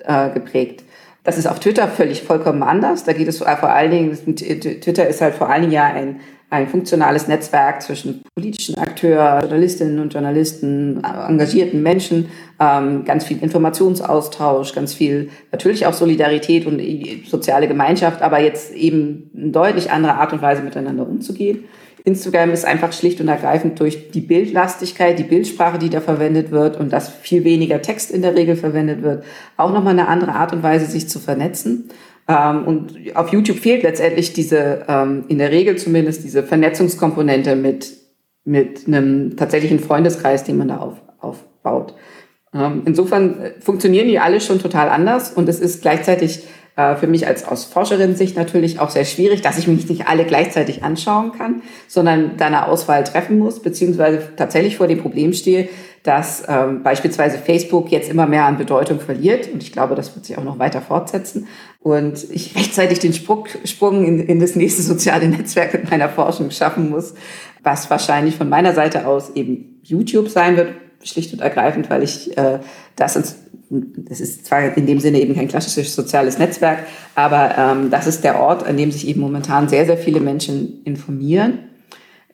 äh, 0.00 0.30
geprägt. 0.30 0.84
Das 1.24 1.38
ist 1.38 1.46
auf 1.46 1.60
Twitter 1.60 1.86
völlig 1.88 2.22
vollkommen 2.22 2.62
anders. 2.62 3.04
Da 3.04 3.12
geht 3.12 3.28
es 3.28 3.38
vor 3.38 3.46
allen 3.46 3.90
Dingen, 3.90 4.36
Twitter 4.36 5.06
ist 5.06 5.20
halt 5.20 5.34
vor 5.34 5.48
allen 5.48 5.62
Dingen 5.62 5.72
ja 5.72 5.84
ein, 5.84 6.20
ein 6.52 6.68
funktionales 6.68 7.28
Netzwerk 7.28 7.80
zwischen 7.80 8.22
politischen 8.34 8.76
Akteuren, 8.76 9.40
Journalistinnen 9.40 9.98
und 10.00 10.12
Journalisten, 10.12 11.02
engagierten 11.02 11.82
Menschen, 11.82 12.28
ähm, 12.60 13.04
ganz 13.06 13.24
viel 13.24 13.42
Informationsaustausch, 13.42 14.74
ganz 14.74 14.92
viel 14.92 15.30
natürlich 15.50 15.86
auch 15.86 15.94
Solidarität 15.94 16.66
und 16.66 16.82
soziale 17.26 17.68
Gemeinschaft, 17.68 18.20
aber 18.20 18.40
jetzt 18.40 18.74
eben 18.74 19.30
eine 19.34 19.50
deutlich 19.50 19.90
andere 19.90 20.16
Art 20.16 20.34
und 20.34 20.42
Weise 20.42 20.60
miteinander 20.60 21.08
umzugehen. 21.08 21.64
Instagram 22.04 22.50
ist 22.50 22.66
einfach 22.66 22.92
schlicht 22.92 23.20
und 23.22 23.28
ergreifend 23.28 23.80
durch 23.80 24.10
die 24.10 24.20
Bildlastigkeit, 24.20 25.18
die 25.18 25.24
Bildsprache, 25.24 25.78
die 25.78 25.88
da 25.88 26.00
verwendet 26.02 26.50
wird 26.50 26.78
und 26.78 26.92
dass 26.92 27.08
viel 27.08 27.44
weniger 27.44 27.80
Text 27.80 28.10
in 28.10 28.20
der 28.20 28.34
Regel 28.34 28.56
verwendet 28.56 29.02
wird, 29.02 29.24
auch 29.56 29.72
nochmal 29.72 29.92
eine 29.92 30.08
andere 30.08 30.32
Art 30.32 30.52
und 30.52 30.62
Weise, 30.62 30.84
sich 30.84 31.08
zu 31.08 31.18
vernetzen. 31.18 31.88
Ähm, 32.32 32.64
und 32.64 32.94
auf 33.14 33.32
YouTube 33.32 33.58
fehlt 33.58 33.82
letztendlich 33.82 34.32
diese, 34.32 34.84
ähm, 34.88 35.24
in 35.28 35.38
der 35.38 35.50
Regel 35.50 35.76
zumindest, 35.76 36.24
diese 36.24 36.42
Vernetzungskomponente 36.42 37.56
mit, 37.56 37.92
mit 38.44 38.86
einem 38.86 39.36
tatsächlichen 39.36 39.80
Freundeskreis, 39.80 40.44
den 40.44 40.56
man 40.56 40.68
da 40.68 40.78
auf, 40.78 41.02
aufbaut. 41.20 41.94
Ähm, 42.54 42.82
insofern 42.86 43.52
funktionieren 43.60 44.08
die 44.08 44.18
alle 44.18 44.40
schon 44.40 44.60
total 44.60 44.88
anders 44.88 45.32
und 45.32 45.48
es 45.48 45.60
ist 45.60 45.82
gleichzeitig 45.82 46.44
äh, 46.76 46.96
für 46.96 47.06
mich 47.06 47.26
als 47.26 47.46
aus 47.46 47.64
Forscherin-Sicht 47.64 48.36
natürlich 48.36 48.80
auch 48.80 48.90
sehr 48.90 49.04
schwierig, 49.04 49.42
dass 49.42 49.58
ich 49.58 49.66
mich 49.66 49.88
nicht 49.88 50.06
alle 50.06 50.24
gleichzeitig 50.24 50.82
anschauen 50.82 51.32
kann, 51.32 51.62
sondern 51.86 52.36
da 52.38 52.46
eine 52.46 52.68
Auswahl 52.68 53.04
treffen 53.04 53.38
muss, 53.38 53.60
beziehungsweise 53.60 54.30
tatsächlich 54.36 54.78
vor 54.78 54.86
dem 54.86 55.00
Problem 55.00 55.32
stehe, 55.34 55.68
dass 56.02 56.42
ähm, 56.48 56.82
beispielsweise 56.82 57.38
Facebook 57.38 57.90
jetzt 57.92 58.10
immer 58.10 58.26
mehr 58.26 58.46
an 58.46 58.58
Bedeutung 58.58 58.98
verliert. 58.98 59.48
Und 59.52 59.62
ich 59.62 59.72
glaube, 59.72 59.94
das 59.94 60.14
wird 60.14 60.26
sich 60.26 60.36
auch 60.36 60.44
noch 60.44 60.58
weiter 60.58 60.80
fortsetzen. 60.80 61.46
Und 61.80 62.28
ich 62.30 62.56
rechtzeitig 62.56 62.98
den 62.98 63.12
Sprung, 63.12 63.46
Sprung 63.64 64.04
in, 64.04 64.20
in 64.20 64.40
das 64.40 64.56
nächste 64.56 64.82
soziale 64.82 65.28
Netzwerk 65.28 65.72
mit 65.74 65.90
meiner 65.90 66.08
Forschung 66.08 66.50
schaffen 66.50 66.90
muss, 66.90 67.14
was 67.62 67.88
wahrscheinlich 67.88 68.36
von 68.36 68.48
meiner 68.48 68.74
Seite 68.74 69.06
aus 69.06 69.30
eben 69.34 69.80
YouTube 69.82 70.28
sein 70.28 70.56
wird, 70.56 70.74
schlicht 71.04 71.32
und 71.32 71.40
ergreifend, 71.40 71.88
weil 71.90 72.02
ich 72.02 72.36
äh, 72.36 72.58
das 72.96 73.16
ins 73.16 73.36
das 73.72 74.20
ist 74.20 74.44
zwar 74.44 74.76
in 74.76 74.84
dem 74.84 75.00
Sinne 75.00 75.18
eben 75.20 75.34
kein 75.34 75.48
klassisches 75.48 75.94
soziales 75.94 76.38
Netzwerk, 76.38 76.80
aber 77.14 77.54
ähm, 77.56 77.90
das 77.90 78.06
ist 78.06 78.22
der 78.22 78.38
Ort, 78.38 78.66
an 78.66 78.76
dem 78.76 78.92
sich 78.92 79.08
eben 79.08 79.22
momentan 79.22 79.66
sehr, 79.66 79.86
sehr 79.86 79.96
viele 79.96 80.20
Menschen 80.20 80.82
informieren, 80.84 81.60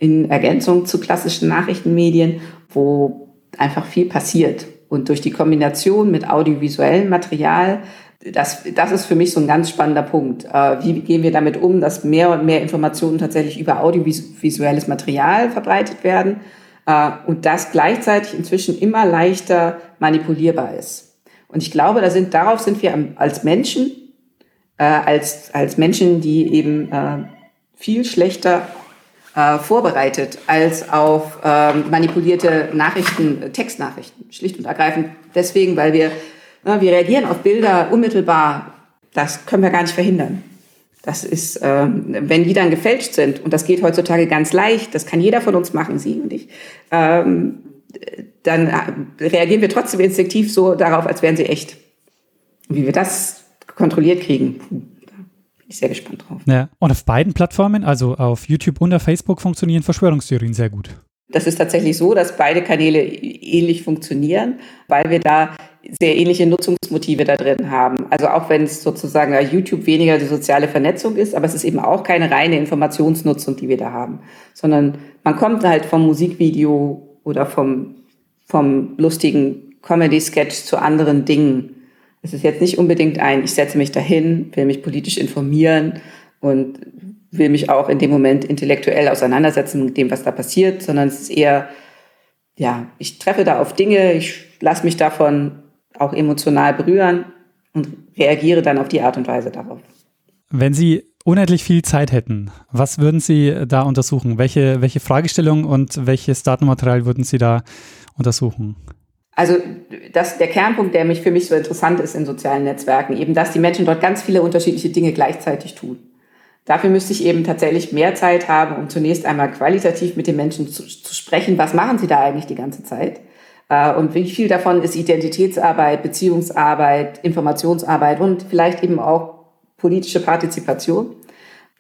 in 0.01 0.31
Ergänzung 0.31 0.87
zu 0.87 0.99
klassischen 0.99 1.49
Nachrichtenmedien, 1.49 2.41
wo 2.71 3.28
einfach 3.59 3.85
viel 3.85 4.07
passiert. 4.07 4.67
Und 4.89 5.09
durch 5.09 5.21
die 5.21 5.31
Kombination 5.31 6.11
mit 6.11 6.29
audiovisuellem 6.29 7.09
Material, 7.09 7.81
das, 8.21 8.65
das 8.75 8.91
ist 8.91 9.07
für 9.07 9.15
mich 9.15 9.33
so 9.33 9.41
ein 9.41 9.47
ganz 9.47 9.71
spannender 9.71 10.03
Punkt. 10.03 10.45
Äh, 10.45 10.83
wie 10.83 11.01
gehen 11.01 11.23
wir 11.23 11.31
damit 11.31 11.57
um, 11.57 11.81
dass 11.81 12.05
mehr 12.05 12.31
und 12.31 12.45
mehr 12.45 12.63
Informationen 12.63 13.19
tatsächlich 13.19 13.61
über 13.61 13.83
audiovisuelles 13.83 14.89
Material 14.89 15.51
verbreitet 15.51 16.03
werden 16.05 16.41
äh, 16.87 17.11
und 17.27 17.45
das 17.45 17.71
gleichzeitig 17.71 18.35
inzwischen 18.35 18.79
immer 18.79 19.05
leichter 19.05 19.79
manipulierbar 19.99 20.75
ist? 20.75 21.17
Und 21.49 21.63
ich 21.63 21.71
glaube, 21.71 22.01
da 22.01 22.11
sind, 22.11 22.35
darauf 22.35 22.61
sind 22.61 22.83
wir 22.83 23.13
als 23.17 23.45
Menschen, 23.45 23.93
äh, 24.79 24.85
als, 24.85 25.55
als 25.55 25.79
Menschen, 25.79 26.21
die 26.21 26.53
eben 26.55 26.91
viel 27.75 28.05
schlechter 28.05 28.67
äh, 29.35 29.59
vorbereitet 29.59 30.39
als 30.47 30.89
auf 30.89 31.39
äh, 31.45 31.75
manipulierte 31.75 32.71
Nachrichten, 32.73 33.53
Textnachrichten, 33.53 34.33
schlicht 34.33 34.59
und 34.59 34.65
ergreifend. 34.65 35.11
Deswegen, 35.35 35.77
weil 35.77 35.93
wir, 35.93 36.07
äh, 36.65 36.81
wir 36.81 36.93
reagieren 36.93 37.25
auf 37.25 37.39
Bilder 37.39 37.89
unmittelbar. 37.91 38.75
Das 39.15 39.47
können 39.47 39.63
wir 39.63 39.71
gar 39.71 39.83
nicht 39.83 39.95
verhindern. 39.95 40.43
Das 41.03 41.25
ist, 41.25 41.57
äh, 41.57 41.87
wenn 41.89 42.45
die 42.45 42.53
dann 42.53 42.71
gefälscht 42.71 43.15
sind, 43.15 43.45
und 43.45 43.53
das 43.53 43.65
geht 43.65 43.83
heutzutage 43.83 44.27
ganz 44.27 44.53
leicht, 44.53 44.95
das 44.95 45.07
kann 45.07 45.21
jeder 45.21 45.41
von 45.41 45.55
uns 45.55 45.73
machen, 45.73 45.99
Sie 45.99 46.21
und 46.21 46.33
ich, 46.33 46.49
ähm, 46.91 47.61
dann 48.43 49.09
reagieren 49.21 49.61
wir 49.61 49.69
trotzdem 49.69 50.01
instinktiv 50.01 50.53
so 50.53 50.75
darauf, 50.75 51.07
als 51.07 51.23
wären 51.23 51.37
sie 51.37 51.47
echt. 51.47 51.77
Wie 52.69 52.85
wir 52.85 52.93
das 52.93 53.45
kontrolliert 53.77 54.23
kriegen, 54.23 54.61
bin 55.69 55.75
ich 55.75 55.79
sehr 55.81 55.91
gespannt 55.91 56.25
drauf. 56.27 56.41
Ja. 56.47 56.71
Und 56.79 56.91
auf 56.91 57.05
beiden 57.05 57.35
Plattformen, 57.35 57.85
also 57.85 58.15
auf 58.15 58.49
YouTube 58.49 58.81
und 58.81 58.95
auf 58.95 59.03
Facebook, 59.03 59.43
funktionieren 59.43 59.83
Verschwörungstheorien 59.83 60.55
sehr 60.55 60.71
gut. 60.71 60.89
Das 61.31 61.47
ist 61.47 61.57
tatsächlich 61.57 61.99
so, 61.99 62.15
dass 62.15 62.39
beide 62.39 62.63
Kanäle 62.63 63.05
ähnlich 63.05 63.83
funktionieren, 63.83 64.61
weil 64.89 65.11
wir 65.11 65.21
da 65.21 65.51
sehr 66.01 66.17
ähnliche 66.17 66.47
Nutzungsmotive 66.47 67.25
da 67.25 67.37
drin 67.37 67.71
haben. 67.71 68.07
Also 68.09 68.29
auch 68.29 68.49
wenn 68.49 68.63
es 68.63 68.83
sozusagen 68.83 69.33
bei 69.33 69.43
YouTube 69.43 69.85
weniger 69.85 70.17
die 70.17 70.25
soziale 70.25 70.69
Vernetzung 70.69 71.17
ist, 71.17 71.35
aber 71.35 71.45
es 71.45 71.55
ist 71.55 71.65
eben 71.65 71.81
auch 71.81 72.03
keine 72.03 72.31
reine 72.31 72.57
Informationsnutzung, 72.57 73.57
die 73.57 73.69
wir 73.69 73.77
da 73.77 73.93
haben, 73.93 74.21
sondern 74.55 74.97
man 75.23 75.37
kommt 75.37 75.65
halt 75.65 75.85
vom 75.85 76.07
Musikvideo 76.07 77.19
oder 77.25 77.45
vom, 77.45 77.97
vom 78.47 78.95
lustigen 78.97 79.75
Comedy-Sketch 79.83 80.65
zu 80.65 80.79
anderen 80.81 81.27
Dingen. 81.27 81.75
Es 82.23 82.35
ist 82.35 82.43
jetzt 82.43 82.61
nicht 82.61 82.79
unbedingt 82.79 83.19
ein, 83.19 83.45
ich 83.45 83.53
setze 83.53 83.79
mich 83.79 83.93
dahin, 83.93 84.51
will 84.55 84.65
mich 84.65 84.83
politisch 84.83 85.19
informieren 85.19 86.01
und 86.41 86.81
will 87.31 87.49
mich 87.49 87.71
auch 87.71 87.89
in 87.89 87.99
dem 87.99 88.11
Moment 88.11 88.45
intellektuell 88.45 89.09
auseinandersetzen 89.09 89.85
mit 89.85 89.97
dem, 89.97 90.11
was 90.11 90.25
da 90.25 90.31
passiert, 90.31 90.83
sondern 90.83 91.09
es 91.09 91.21
ist 91.21 91.31
eher, 91.31 91.69
ja, 92.57 92.89
ich 92.99 93.19
treffe 93.19 93.45
da 93.45 93.61
auf 93.61 93.75
Dinge, 93.75 94.15
ich 94.15 94.45
lasse 94.61 94.85
mich 94.85 94.97
davon 94.97 95.63
auch 95.99 96.13
emotional 96.13 96.75
berühren 96.75 97.27
und 97.75 97.89
reagiere 98.17 98.63
dann 98.63 98.79
auf 98.79 98.89
die 98.89 99.01
Art 99.01 99.17
und 99.17 99.29
Weise 99.29 99.51
darauf. 99.51 99.81
Wenn 100.51 100.73
Sie 100.73 101.05
unendlich 101.25 101.63
viel 101.63 101.83
Zeit 101.83 102.11
hätten, 102.11 102.51
was 102.73 102.99
würden 102.99 103.21
Sie 103.21 103.55
da 103.67 103.83
untersuchen? 103.83 104.39
Welche, 104.39 104.81
welche 104.81 105.01
Fragestellung 105.01 105.65
und 105.65 106.07
welches 106.07 106.43
Datenmaterial 106.43 107.05
würden 107.05 107.25
Sie 107.25 107.39
da 107.39 107.63
untersuchen? 108.17 108.77
Also 109.39 109.55
das 110.13 110.37
der 110.39 110.49
Kernpunkt, 110.49 110.97
der 110.97 111.05
mich 111.05 111.21
für 111.21 111.31
mich 111.31 111.47
so 111.47 111.55
interessant 111.55 112.01
ist 112.01 112.17
in 112.17 112.27
sozialen 112.27 112.65
Netzwerken, 112.65 113.17
eben, 113.17 113.35
dass 113.35 113.53
die 113.53 113.61
Menschen 113.61 113.87
dort 113.87 114.01
ganz 114.01 114.21
viele 114.21 114.43
unterschiedliche 114.43 114.89
Dinge 114.89 115.13
gleichzeitig 115.13 115.77
tun. 115.77 116.01
Dafür 116.65 116.91
müsste 116.91 117.13
ich 117.13 117.25
eben 117.25 117.45
tatsächlich 117.45 117.93
mehr 117.93 118.17
Zeit 118.17 118.49
haben, 118.49 118.75
um 118.75 118.89
zunächst 118.89 119.25
einmal 119.25 119.53
qualitativ 119.53 120.17
mit 120.17 120.27
den 120.27 120.35
Menschen 120.35 120.67
zu, 120.67 120.83
zu 120.83 121.15
sprechen. 121.15 121.57
Was 121.57 121.73
machen 121.73 121.99
sie 121.99 122.09
da 122.09 122.19
eigentlich 122.19 122.47
die 122.47 122.57
ganze 122.57 122.83
Zeit? 122.83 123.21
Äh, 123.69 123.95
und 123.95 124.13
wie 124.17 124.29
viel 124.29 124.49
davon 124.49 124.83
ist 124.83 124.97
Identitätsarbeit, 124.97 126.03
Beziehungsarbeit, 126.03 127.21
Informationsarbeit 127.23 128.19
und 128.19 128.43
vielleicht 128.43 128.83
eben 128.83 128.99
auch 128.99 129.45
politische 129.77 130.19
Partizipation? 130.19 131.15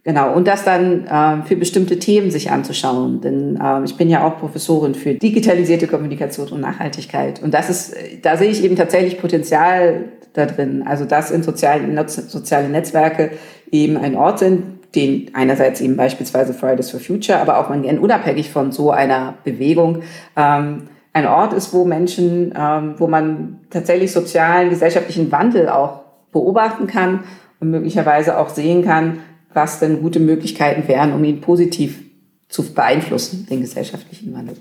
Genau, 0.04 0.32
und 0.32 0.46
das 0.46 0.64
dann 0.64 1.06
äh, 1.06 1.46
für 1.46 1.56
bestimmte 1.56 1.98
Themen 1.98 2.30
sich 2.30 2.50
anzuschauen. 2.50 3.20
Denn 3.20 3.58
äh, 3.62 3.84
ich 3.84 3.96
bin 3.96 4.08
ja 4.08 4.26
auch 4.26 4.38
Professorin 4.38 4.94
für 4.94 5.14
digitalisierte 5.14 5.86
Kommunikation 5.86 6.48
und 6.48 6.60
Nachhaltigkeit. 6.60 7.42
Und 7.42 7.52
das 7.52 7.68
ist, 7.68 7.94
da 8.22 8.36
sehe 8.36 8.50
ich 8.50 8.64
eben 8.64 8.76
tatsächlich 8.76 9.20
Potenzial 9.20 10.04
da 10.32 10.46
drin. 10.46 10.84
Also 10.86 11.04
dass 11.04 11.30
in 11.30 11.42
sozialen, 11.42 12.08
soziale 12.08 12.68
Netzwerke 12.68 13.32
eben 13.70 13.96
ein 13.96 14.16
Ort 14.16 14.38
sind, 14.38 14.78
den 14.94 15.30
einerseits 15.34 15.80
eben 15.80 15.96
beispielsweise 15.96 16.54
Fridays 16.54 16.90
for 16.90 17.00
Future, 17.00 17.38
aber 17.38 17.58
auch 17.58 17.68
man 17.68 17.84
unabhängig 17.98 18.50
von 18.50 18.72
so 18.72 18.90
einer 18.90 19.34
Bewegung 19.44 20.02
ähm, 20.36 20.84
ein 21.12 21.26
Ort 21.26 21.52
ist, 21.52 21.74
wo 21.74 21.84
Menschen, 21.84 22.54
ähm, 22.56 22.94
wo 22.98 23.06
man 23.06 23.60
tatsächlich 23.70 24.12
sozialen, 24.12 24.70
gesellschaftlichen 24.70 25.30
Wandel 25.32 25.68
auch 25.68 26.04
beobachten 26.32 26.86
kann 26.86 27.24
und 27.60 27.70
möglicherweise 27.70 28.38
auch 28.38 28.48
sehen 28.48 28.84
kann, 28.84 29.20
was 29.52 29.80
denn 29.80 30.00
gute 30.00 30.20
Möglichkeiten 30.20 30.86
wären, 30.88 31.12
um 31.12 31.24
ihn 31.24 31.40
positiv 31.40 32.02
zu 32.48 32.62
beeinflussen, 32.72 33.46
den 33.46 33.60
gesellschaftlichen 33.60 34.32
Wandel. 34.34 34.56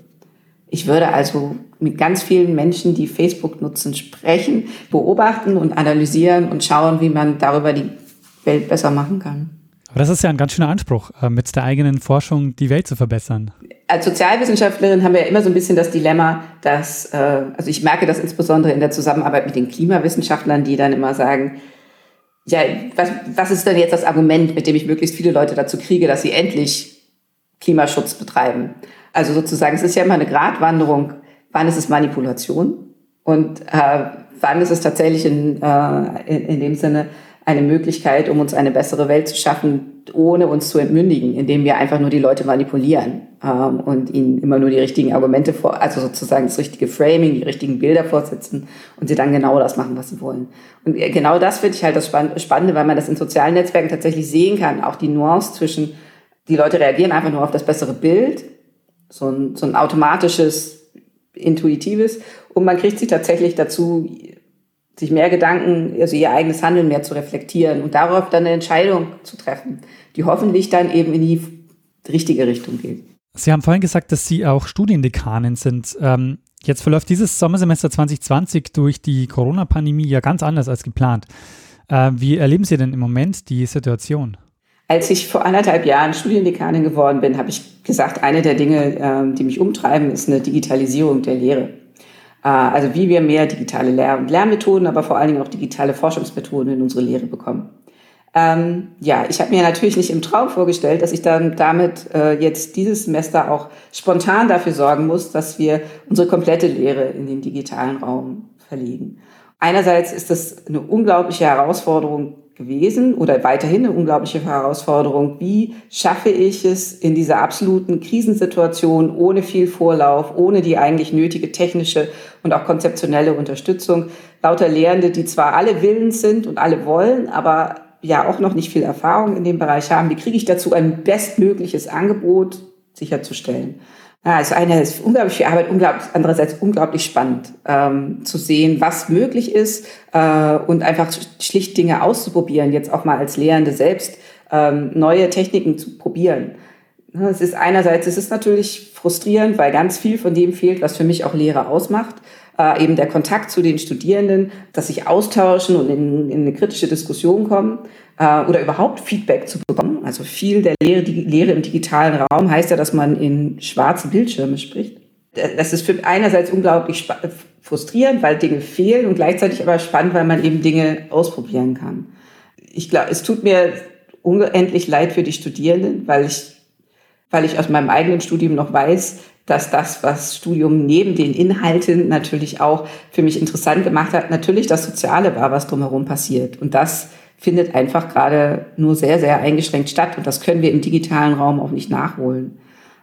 Ich 0.70 0.86
würde 0.86 1.08
also 1.08 1.56
mit 1.78 1.96
ganz 1.96 2.22
vielen 2.22 2.54
Menschen, 2.54 2.94
die 2.94 3.06
Facebook 3.06 3.62
nutzen, 3.62 3.94
sprechen, 3.94 4.64
beobachten 4.90 5.56
und 5.56 5.72
analysieren 5.72 6.50
und 6.50 6.62
schauen, 6.62 7.00
wie 7.00 7.08
man 7.08 7.38
darüber 7.38 7.72
die 7.72 7.90
Welt 8.44 8.68
besser 8.68 8.90
machen 8.90 9.18
kann. 9.18 9.50
Aber 9.90 10.00
das 10.00 10.10
ist 10.10 10.22
ja 10.22 10.28
ein 10.28 10.36
ganz 10.36 10.52
schöner 10.52 10.68
Anspruch, 10.68 11.10
äh, 11.22 11.30
mit 11.30 11.54
der 11.56 11.64
eigenen 11.64 11.98
Forschung 11.98 12.54
die 12.56 12.68
Welt 12.68 12.86
zu 12.86 12.94
verbessern. 12.94 13.50
Als 13.86 14.04
Sozialwissenschaftlerin 14.04 15.02
haben 15.02 15.14
wir 15.14 15.22
ja 15.22 15.26
immer 15.28 15.40
so 15.40 15.48
ein 15.48 15.54
bisschen 15.54 15.76
das 15.76 15.90
Dilemma, 15.90 16.44
dass, 16.60 17.06
äh, 17.06 17.16
also 17.56 17.70
ich 17.70 17.82
merke 17.82 18.04
das 18.04 18.18
insbesondere 18.18 18.72
in 18.72 18.80
der 18.80 18.90
Zusammenarbeit 18.90 19.46
mit 19.46 19.56
den 19.56 19.68
Klimawissenschaftlern, 19.68 20.62
die 20.62 20.76
dann 20.76 20.92
immer 20.92 21.14
sagen, 21.14 21.62
ja, 22.48 22.60
was, 22.96 23.10
was 23.34 23.50
ist 23.50 23.66
denn 23.66 23.76
jetzt 23.76 23.92
das 23.92 24.04
Argument, 24.04 24.54
mit 24.54 24.66
dem 24.66 24.74
ich 24.74 24.86
möglichst 24.86 25.14
viele 25.14 25.32
Leute 25.32 25.54
dazu 25.54 25.76
kriege, 25.76 26.06
dass 26.06 26.22
sie 26.22 26.32
endlich 26.32 27.02
Klimaschutz 27.60 28.14
betreiben? 28.14 28.74
Also 29.12 29.34
sozusagen, 29.34 29.76
es 29.76 29.82
ist 29.82 29.94
ja 29.94 30.04
immer 30.04 30.14
eine 30.14 30.26
Gratwanderung, 30.26 31.14
wann 31.52 31.68
ist 31.68 31.76
es 31.76 31.88
Manipulation? 31.88 32.94
Und 33.22 33.60
äh, 33.72 34.04
wann 34.40 34.60
ist 34.62 34.70
es 34.70 34.80
tatsächlich 34.80 35.26
in, 35.26 35.60
äh, 35.60 36.22
in, 36.26 36.46
in 36.46 36.60
dem 36.60 36.74
Sinne 36.74 37.08
eine 37.44 37.62
Möglichkeit, 37.62 38.28
um 38.28 38.40
uns 38.40 38.54
eine 38.54 38.70
bessere 38.70 39.08
Welt 39.08 39.28
zu 39.28 39.36
schaffen, 39.36 40.04
ohne 40.14 40.46
uns 40.46 40.70
zu 40.70 40.78
entmündigen, 40.78 41.34
indem 41.34 41.64
wir 41.64 41.76
einfach 41.76 41.98
nur 41.98 42.10
die 42.10 42.18
Leute 42.18 42.44
manipulieren 42.44 43.27
ähm, 43.42 43.80
und 43.80 44.10
ihnen 44.10 44.38
immer 44.38 44.58
nur 44.58 44.70
die 44.70 44.78
richtigen 44.78 45.12
Argumente 45.12 45.52
vor, 45.52 45.80
also 45.80 46.00
sozusagen 46.00 46.46
das 46.46 46.58
richtige 46.58 46.88
Framing, 46.88 47.34
die 47.34 47.42
richtigen 47.42 47.78
Bilder 47.78 48.04
vorsetzen 48.04 48.68
und 49.00 49.08
sie 49.08 49.14
dann 49.14 49.32
genau 49.32 49.58
das 49.58 49.76
machen, 49.76 49.96
was 49.96 50.10
sie 50.10 50.20
wollen. 50.20 50.48
Und 50.84 50.94
genau 50.96 51.38
das 51.38 51.58
finde 51.58 51.76
ich 51.76 51.84
halt 51.84 51.96
das 51.96 52.06
Spannende, 52.06 52.74
weil 52.74 52.84
man 52.84 52.96
das 52.96 53.08
in 53.08 53.16
sozialen 53.16 53.54
Netzwerken 53.54 53.88
tatsächlich 53.88 54.28
sehen 54.28 54.58
kann, 54.58 54.82
auch 54.82 54.96
die 54.96 55.08
Nuance 55.08 55.52
zwischen, 55.54 55.94
die 56.48 56.56
Leute 56.56 56.80
reagieren 56.80 57.12
einfach 57.12 57.30
nur 57.30 57.42
auf 57.44 57.50
das 57.50 57.64
bessere 57.64 57.92
Bild, 57.92 58.44
so 59.08 59.28
ein, 59.30 59.56
so 59.56 59.66
ein 59.66 59.76
automatisches, 59.76 60.92
intuitives, 61.34 62.20
und 62.54 62.64
man 62.64 62.76
kriegt 62.76 62.98
sie 62.98 63.06
tatsächlich 63.06 63.54
dazu, 63.54 64.10
sich 64.98 65.12
mehr 65.12 65.30
Gedanken, 65.30 65.96
also 66.00 66.16
ihr 66.16 66.32
eigenes 66.32 66.62
Handeln 66.62 66.88
mehr 66.88 67.04
zu 67.04 67.14
reflektieren 67.14 67.82
und 67.82 67.94
darauf 67.94 68.30
dann 68.30 68.44
eine 68.44 68.54
Entscheidung 68.54 69.12
zu 69.22 69.36
treffen, 69.36 69.82
die 70.16 70.24
hoffentlich 70.24 70.70
dann 70.70 70.92
eben 70.92 71.14
in 71.14 71.20
die 71.20 71.40
richtige 72.08 72.48
Richtung 72.48 72.80
geht. 72.80 73.04
Sie 73.38 73.52
haben 73.52 73.62
vorhin 73.62 73.80
gesagt, 73.80 74.10
dass 74.10 74.26
Sie 74.26 74.44
auch 74.44 74.66
Studiendekanin 74.66 75.54
sind. 75.54 75.96
Ähm, 76.00 76.38
jetzt 76.64 76.82
verläuft 76.82 77.08
dieses 77.08 77.38
Sommersemester 77.38 77.88
2020 77.88 78.72
durch 78.72 79.00
die 79.00 79.28
Corona-Pandemie 79.28 80.08
ja 80.08 80.20
ganz 80.20 80.42
anders 80.42 80.68
als 80.68 80.82
geplant. 80.82 81.26
Äh, 81.88 82.10
wie 82.14 82.36
erleben 82.36 82.64
Sie 82.64 82.76
denn 82.76 82.92
im 82.92 82.98
Moment 82.98 83.48
die 83.48 83.64
Situation? 83.66 84.36
Als 84.88 85.10
ich 85.10 85.28
vor 85.28 85.44
anderthalb 85.44 85.86
Jahren 85.86 86.14
Studiendekanin 86.14 86.82
geworden 86.82 87.20
bin, 87.20 87.38
habe 87.38 87.50
ich 87.50 87.84
gesagt, 87.84 88.22
eine 88.24 88.42
der 88.42 88.54
Dinge, 88.54 88.96
ähm, 88.98 89.34
die 89.34 89.44
mich 89.44 89.60
umtreiben, 89.60 90.10
ist 90.10 90.28
eine 90.28 90.40
Digitalisierung 90.40 91.22
der 91.22 91.34
Lehre. 91.34 91.68
Äh, 92.42 92.48
also 92.48 92.94
wie 92.94 93.08
wir 93.08 93.20
mehr 93.20 93.46
digitale 93.46 93.90
Lehr- 93.90 94.18
und 94.18 94.30
Lernmethoden, 94.30 94.86
aber 94.88 95.02
vor 95.02 95.16
allen 95.16 95.28
Dingen 95.28 95.42
auch 95.42 95.48
digitale 95.48 95.94
Forschungsmethoden 95.94 96.72
in 96.72 96.82
unsere 96.82 97.02
Lehre 97.02 97.26
bekommen. 97.26 97.70
Ähm, 98.34 98.88
ja, 99.00 99.24
ich 99.28 99.40
habe 99.40 99.50
mir 99.50 99.62
natürlich 99.62 99.96
nicht 99.96 100.10
im 100.10 100.22
Traum 100.22 100.48
vorgestellt, 100.48 101.02
dass 101.02 101.12
ich 101.12 101.22
dann 101.22 101.56
damit 101.56 102.12
äh, 102.14 102.38
jetzt 102.38 102.76
dieses 102.76 103.04
Semester 103.04 103.50
auch 103.50 103.68
spontan 103.92 104.48
dafür 104.48 104.72
sorgen 104.72 105.06
muss, 105.06 105.32
dass 105.32 105.58
wir 105.58 105.80
unsere 106.08 106.28
komplette 106.28 106.66
Lehre 106.66 107.04
in 107.04 107.26
den 107.26 107.40
digitalen 107.40 107.96
Raum 107.96 108.50
verlegen. 108.68 109.18
Einerseits 109.58 110.12
ist 110.12 110.30
das 110.30 110.66
eine 110.66 110.80
unglaubliche 110.80 111.46
Herausforderung 111.46 112.36
gewesen 112.54 113.14
oder 113.14 113.42
weiterhin 113.44 113.86
eine 113.86 113.94
unglaubliche 113.94 114.44
Herausforderung. 114.44 115.40
Wie 115.40 115.74
schaffe 115.90 116.28
ich 116.28 116.64
es 116.64 116.92
in 116.92 117.14
dieser 117.14 117.40
absoluten 117.40 118.00
Krisensituation 118.00 119.16
ohne 119.16 119.42
viel 119.42 119.68
Vorlauf, 119.68 120.36
ohne 120.36 120.60
die 120.60 120.76
eigentlich 120.76 121.12
nötige 121.12 121.50
technische 121.52 122.08
und 122.42 122.52
auch 122.52 122.64
konzeptionelle 122.64 123.32
Unterstützung, 123.34 124.06
lauter 124.42 124.68
Lehrende, 124.68 125.10
die 125.10 125.24
zwar 125.24 125.54
alle 125.54 125.82
willens 125.82 126.20
sind 126.20 126.46
und 126.46 126.58
alle 126.58 126.84
wollen, 126.84 127.28
aber 127.28 127.87
ja 128.02 128.28
auch 128.28 128.38
noch 128.38 128.54
nicht 128.54 128.72
viel 128.72 128.82
Erfahrung 128.82 129.36
in 129.36 129.44
dem 129.44 129.58
Bereich 129.58 129.90
haben, 129.90 130.10
wie 130.10 130.16
kriege 130.16 130.36
ich 130.36 130.44
dazu 130.44 130.72
ein 130.72 131.02
bestmögliches 131.02 131.88
Angebot 131.88 132.58
sicherzustellen? 132.94 133.80
Ja, 134.24 134.36
also 134.36 134.54
eine 134.54 134.80
ist 134.80 135.00
unglaublich 135.02 135.34
viel 135.34 135.46
Arbeit, 135.46 135.70
unglaublich, 135.70 136.04
andererseits 136.12 136.54
unglaublich 136.60 137.04
spannend 137.04 137.52
ähm, 137.64 138.24
zu 138.24 138.36
sehen, 138.36 138.80
was 138.80 139.08
möglich 139.08 139.54
ist 139.54 139.86
äh, 140.12 140.56
und 140.56 140.82
einfach 140.82 141.10
schlicht 141.40 141.76
Dinge 141.76 142.02
auszuprobieren, 142.02 142.72
jetzt 142.72 142.92
auch 142.92 143.04
mal 143.04 143.18
als 143.18 143.36
Lehrende 143.36 143.72
selbst 143.72 144.18
ähm, 144.50 144.90
neue 144.94 145.30
Techniken 145.30 145.78
zu 145.78 145.98
probieren. 145.98 146.56
Es 147.14 147.40
ist 147.40 147.54
einerseits, 147.54 148.06
es 148.06 148.18
ist 148.18 148.30
natürlich 148.30 148.92
frustrierend, 148.94 149.56
weil 149.56 149.72
ganz 149.72 149.98
viel 149.98 150.18
von 150.18 150.34
dem 150.34 150.52
fehlt, 150.52 150.82
was 150.82 150.96
für 150.96 151.04
mich 151.04 151.24
auch 151.24 151.32
Lehre 151.32 151.68
ausmacht. 151.68 152.16
Äh, 152.60 152.82
eben 152.82 152.96
der 152.96 153.06
Kontakt 153.06 153.52
zu 153.52 153.62
den 153.62 153.78
Studierenden, 153.78 154.50
dass 154.72 154.88
sich 154.88 155.06
austauschen 155.06 155.76
und 155.76 155.88
in, 155.88 156.28
in 156.28 156.40
eine 156.40 156.52
kritische 156.52 156.88
Diskussion 156.88 157.48
kommen 157.48 157.78
äh, 158.18 158.40
oder 158.46 158.60
überhaupt 158.60 158.98
Feedback 158.98 159.48
zu 159.48 159.60
bekommen. 159.64 160.04
Also 160.04 160.24
viel 160.24 160.62
der 160.62 160.74
Lehre, 160.82 161.04
die 161.04 161.22
Lehre 161.22 161.52
im 161.52 161.62
digitalen 161.62 162.20
Raum 162.20 162.50
heißt 162.50 162.72
ja, 162.72 162.76
dass 162.76 162.92
man 162.92 163.20
in 163.20 163.60
schwarze 163.60 164.08
Bildschirme 164.08 164.58
spricht. 164.58 164.96
Das 165.56 165.72
ist 165.72 165.82
für 165.86 166.04
einerseits 166.04 166.50
unglaublich 166.50 167.08
frustrierend, 167.62 168.24
weil 168.24 168.36
Dinge 168.38 168.60
fehlen 168.60 169.06
und 169.06 169.14
gleichzeitig 169.14 169.62
aber 169.62 169.78
spannend, 169.78 170.14
weil 170.14 170.24
man 170.24 170.42
eben 170.42 170.60
Dinge 170.60 171.06
ausprobieren 171.10 171.74
kann. 171.74 172.06
Ich 172.72 172.90
glaube, 172.90 173.12
es 173.12 173.22
tut 173.22 173.44
mir 173.44 173.74
unendlich 174.22 174.88
leid 174.88 175.12
für 175.12 175.22
die 175.22 175.32
Studierenden, 175.32 176.08
weil 176.08 176.24
ich, 176.24 176.56
weil 177.30 177.44
ich 177.44 177.56
aus 177.56 177.68
meinem 177.68 177.88
eigenen 177.88 178.20
Studium 178.20 178.56
noch 178.56 178.72
weiß, 178.72 179.18
dass 179.48 179.70
das, 179.70 180.02
was 180.02 180.36
Studium 180.36 180.84
neben 180.86 181.14
den 181.14 181.32
Inhalten 181.32 182.08
natürlich 182.08 182.60
auch 182.60 182.86
für 183.10 183.22
mich 183.22 183.40
interessant 183.40 183.82
gemacht 183.82 184.12
hat, 184.12 184.30
natürlich 184.30 184.66
das 184.66 184.84
Soziale 184.84 185.34
war, 185.34 185.50
was 185.50 185.66
drumherum 185.66 186.04
passiert. 186.04 186.60
Und 186.60 186.74
das 186.74 187.08
findet 187.38 187.74
einfach 187.74 188.12
gerade 188.12 188.66
nur 188.76 188.94
sehr, 188.94 189.18
sehr 189.18 189.38
eingeschränkt 189.40 189.88
statt. 189.88 190.18
Und 190.18 190.26
das 190.26 190.40
können 190.40 190.60
wir 190.60 190.70
im 190.70 190.82
digitalen 190.82 191.34
Raum 191.34 191.60
auch 191.60 191.70
nicht 191.70 191.88
nachholen. 191.88 192.58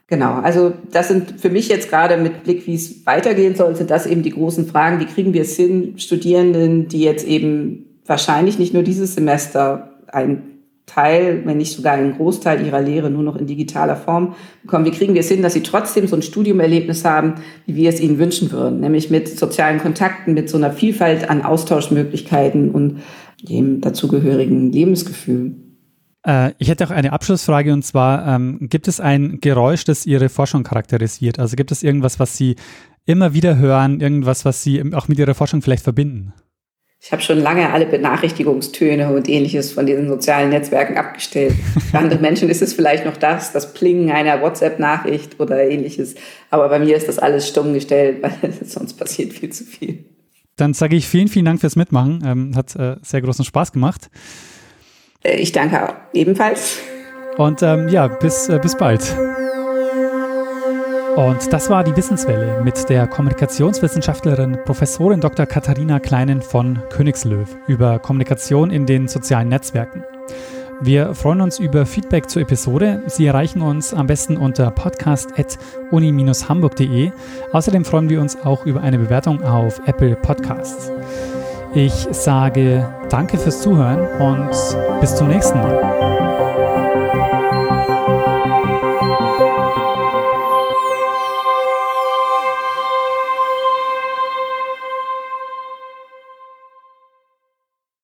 Genau, 0.07 0.33
also 0.35 0.73
das 0.91 1.07
sind 1.07 1.41
für 1.41 1.49
mich 1.49 1.67
jetzt 1.67 1.89
gerade 1.89 2.17
mit 2.17 2.43
Blick, 2.43 2.67
wie 2.67 2.75
es 2.75 3.07
weitergehen 3.07 3.55
soll, 3.55 3.75
sind 3.75 3.89
das 3.89 4.05
eben 4.05 4.21
die 4.21 4.29
großen 4.29 4.67
Fragen. 4.67 4.99
Wie 4.99 5.07
kriegen 5.07 5.33
wir 5.33 5.41
es 5.41 5.55
hin, 5.55 5.95
Studierenden, 5.97 6.87
die 6.87 7.01
jetzt 7.01 7.25
eben 7.25 7.99
wahrscheinlich 8.05 8.59
nicht 8.59 8.73
nur 8.73 8.83
dieses 8.83 9.15
Semester 9.15 9.95
ein 10.07 10.54
Teil, 10.85 11.41
wenn 11.45 11.57
nicht 11.57 11.75
sogar 11.75 11.93
einen 11.93 12.15
Großteil 12.15 12.65
ihrer 12.65 12.81
Lehre 12.81 13.09
nur 13.09 13.23
noch 13.23 13.35
in 13.35 13.47
digitaler 13.47 13.95
Form 13.95 14.35
bekommen. 14.61 14.85
Wie 14.85 14.91
kriegen 14.91 15.13
wir 15.13 15.21
es 15.21 15.29
hin, 15.29 15.41
dass 15.41 15.53
sie 15.53 15.63
trotzdem 15.63 16.07
so 16.07 16.15
ein 16.15 16.21
Studiumerlebnis 16.21 17.03
haben, 17.03 17.35
wie 17.65 17.75
wir 17.75 17.89
es 17.89 17.99
ihnen 17.99 18.19
wünschen 18.19 18.51
würden, 18.51 18.81
nämlich 18.81 19.09
mit 19.09 19.27
sozialen 19.27 19.79
Kontakten, 19.79 20.33
mit 20.35 20.49
so 20.49 20.57
einer 20.57 20.71
Vielfalt 20.71 21.29
an 21.29 21.41
Austauschmöglichkeiten 21.41 22.71
und 22.71 23.01
dem 23.41 23.81
dazugehörigen 23.81 24.71
Lebensgefühl. 24.71 25.55
Äh, 26.25 26.51
ich 26.59 26.69
hätte 26.69 26.85
auch 26.85 26.91
eine 26.91 27.13
Abschlussfrage 27.13 27.73
und 27.73 27.83
zwar, 27.83 28.27
ähm, 28.27 28.59
gibt 28.61 28.87
es 28.87 28.99
ein 28.99 29.39
Geräusch, 29.41 29.85
das 29.85 30.05
Ihre 30.05 30.29
Forschung 30.29 30.63
charakterisiert? 30.63 31.39
Also 31.39 31.55
gibt 31.55 31.71
es 31.71 31.83
irgendwas, 31.83 32.19
was 32.19 32.37
Sie 32.37 32.55
immer 33.05 33.33
wieder 33.33 33.57
hören, 33.57 34.01
irgendwas, 34.01 34.45
was 34.45 34.63
Sie 34.63 34.93
auch 34.93 35.07
mit 35.07 35.19
Ihrer 35.19 35.33
Forschung 35.33 35.61
vielleicht 35.61 35.83
verbinden? 35.83 36.33
Ich 37.05 37.11
habe 37.11 37.21
schon 37.21 37.39
lange 37.39 37.71
alle 37.71 37.85
Benachrichtigungstöne 37.85 39.13
und 39.13 39.29
ähnliches 39.29 39.71
von 39.71 39.85
diesen 39.85 40.07
sozialen 40.07 40.49
Netzwerken 40.49 40.97
abgestellt. 40.97 41.53
Für 41.91 41.99
andere 41.99 42.19
Menschen 42.19 42.49
ist 42.49 42.63
es 42.63 42.73
vielleicht 42.73 43.05
noch 43.05 43.15
das, 43.15 43.53
das 43.53 43.75
Plingen 43.75 44.09
einer 44.09 44.41
WhatsApp-Nachricht 44.41 45.39
oder 45.39 45.69
ähnliches. 45.69 46.15
Aber 46.49 46.67
bei 46.67 46.79
mir 46.79 46.97
ist 46.97 47.07
das 47.07 47.19
alles 47.19 47.47
stumm 47.47 47.75
gestellt, 47.75 48.23
weil 48.41 48.51
sonst 48.65 48.95
passiert 48.95 49.33
viel 49.33 49.51
zu 49.51 49.65
viel. 49.65 50.03
Dann 50.55 50.73
sage 50.73 50.95
ich 50.95 51.07
vielen, 51.07 51.27
vielen 51.27 51.45
Dank 51.45 51.59
fürs 51.59 51.75
Mitmachen. 51.75 52.23
Ähm, 52.25 52.55
hat 52.55 52.75
äh, 52.75 52.95
sehr 53.03 53.21
großen 53.21 53.45
Spaß 53.45 53.71
gemacht. 53.71 54.09
Äh, 55.23 55.35
ich 55.35 55.51
danke 55.51 55.87
auch 55.87 55.93
ebenfalls. 56.11 56.79
Und 57.37 57.61
ähm, 57.61 57.87
ja, 57.87 58.07
bis, 58.07 58.49
äh, 58.49 58.57
bis 58.59 58.75
bald. 58.75 59.15
Und 61.15 61.53
das 61.53 61.69
war 61.69 61.85
die 61.85 61.95
Wissenswelle 61.95 62.61
mit 62.61 62.89
der 62.89 63.07
Kommunikationswissenschaftlerin 63.07 64.57
Professorin 64.65 65.21
Dr. 65.21 65.45
Katharina 65.45 65.99
Kleinen 65.99 66.41
von 66.41 66.79
Königslöw 66.89 67.45
über 67.67 67.99
Kommunikation 67.99 68.69
in 68.69 68.85
den 68.85 69.07
sozialen 69.07 69.47
Netzwerken. 69.47 70.03
Wir 70.81 71.15
freuen 71.15 71.39
uns 71.39 71.57
über 71.57 71.85
Feedback 71.85 72.29
zur 72.29 72.41
Episode. 72.41 73.01
Sie 73.07 73.25
erreichen 73.25 73.61
uns 73.61 73.93
am 73.93 74.07
besten 74.07 74.35
unter 74.35 74.71
podcast.uni-hamburg.de. 74.71 77.11
Außerdem 77.53 77.85
freuen 77.85 78.09
wir 78.09 78.19
uns 78.19 78.37
auch 78.43 78.65
über 78.65 78.81
eine 78.81 78.99
Bewertung 78.99 79.41
auf 79.41 79.79
Apple 79.85 80.17
Podcasts. 80.17 80.91
Ich 81.73 82.09
sage 82.11 82.93
danke 83.09 83.37
fürs 83.37 83.61
Zuhören 83.61 84.05
und 84.19 84.49
bis 84.99 85.15
zum 85.15 85.29
nächsten 85.29 85.59
Mal. 85.59 86.24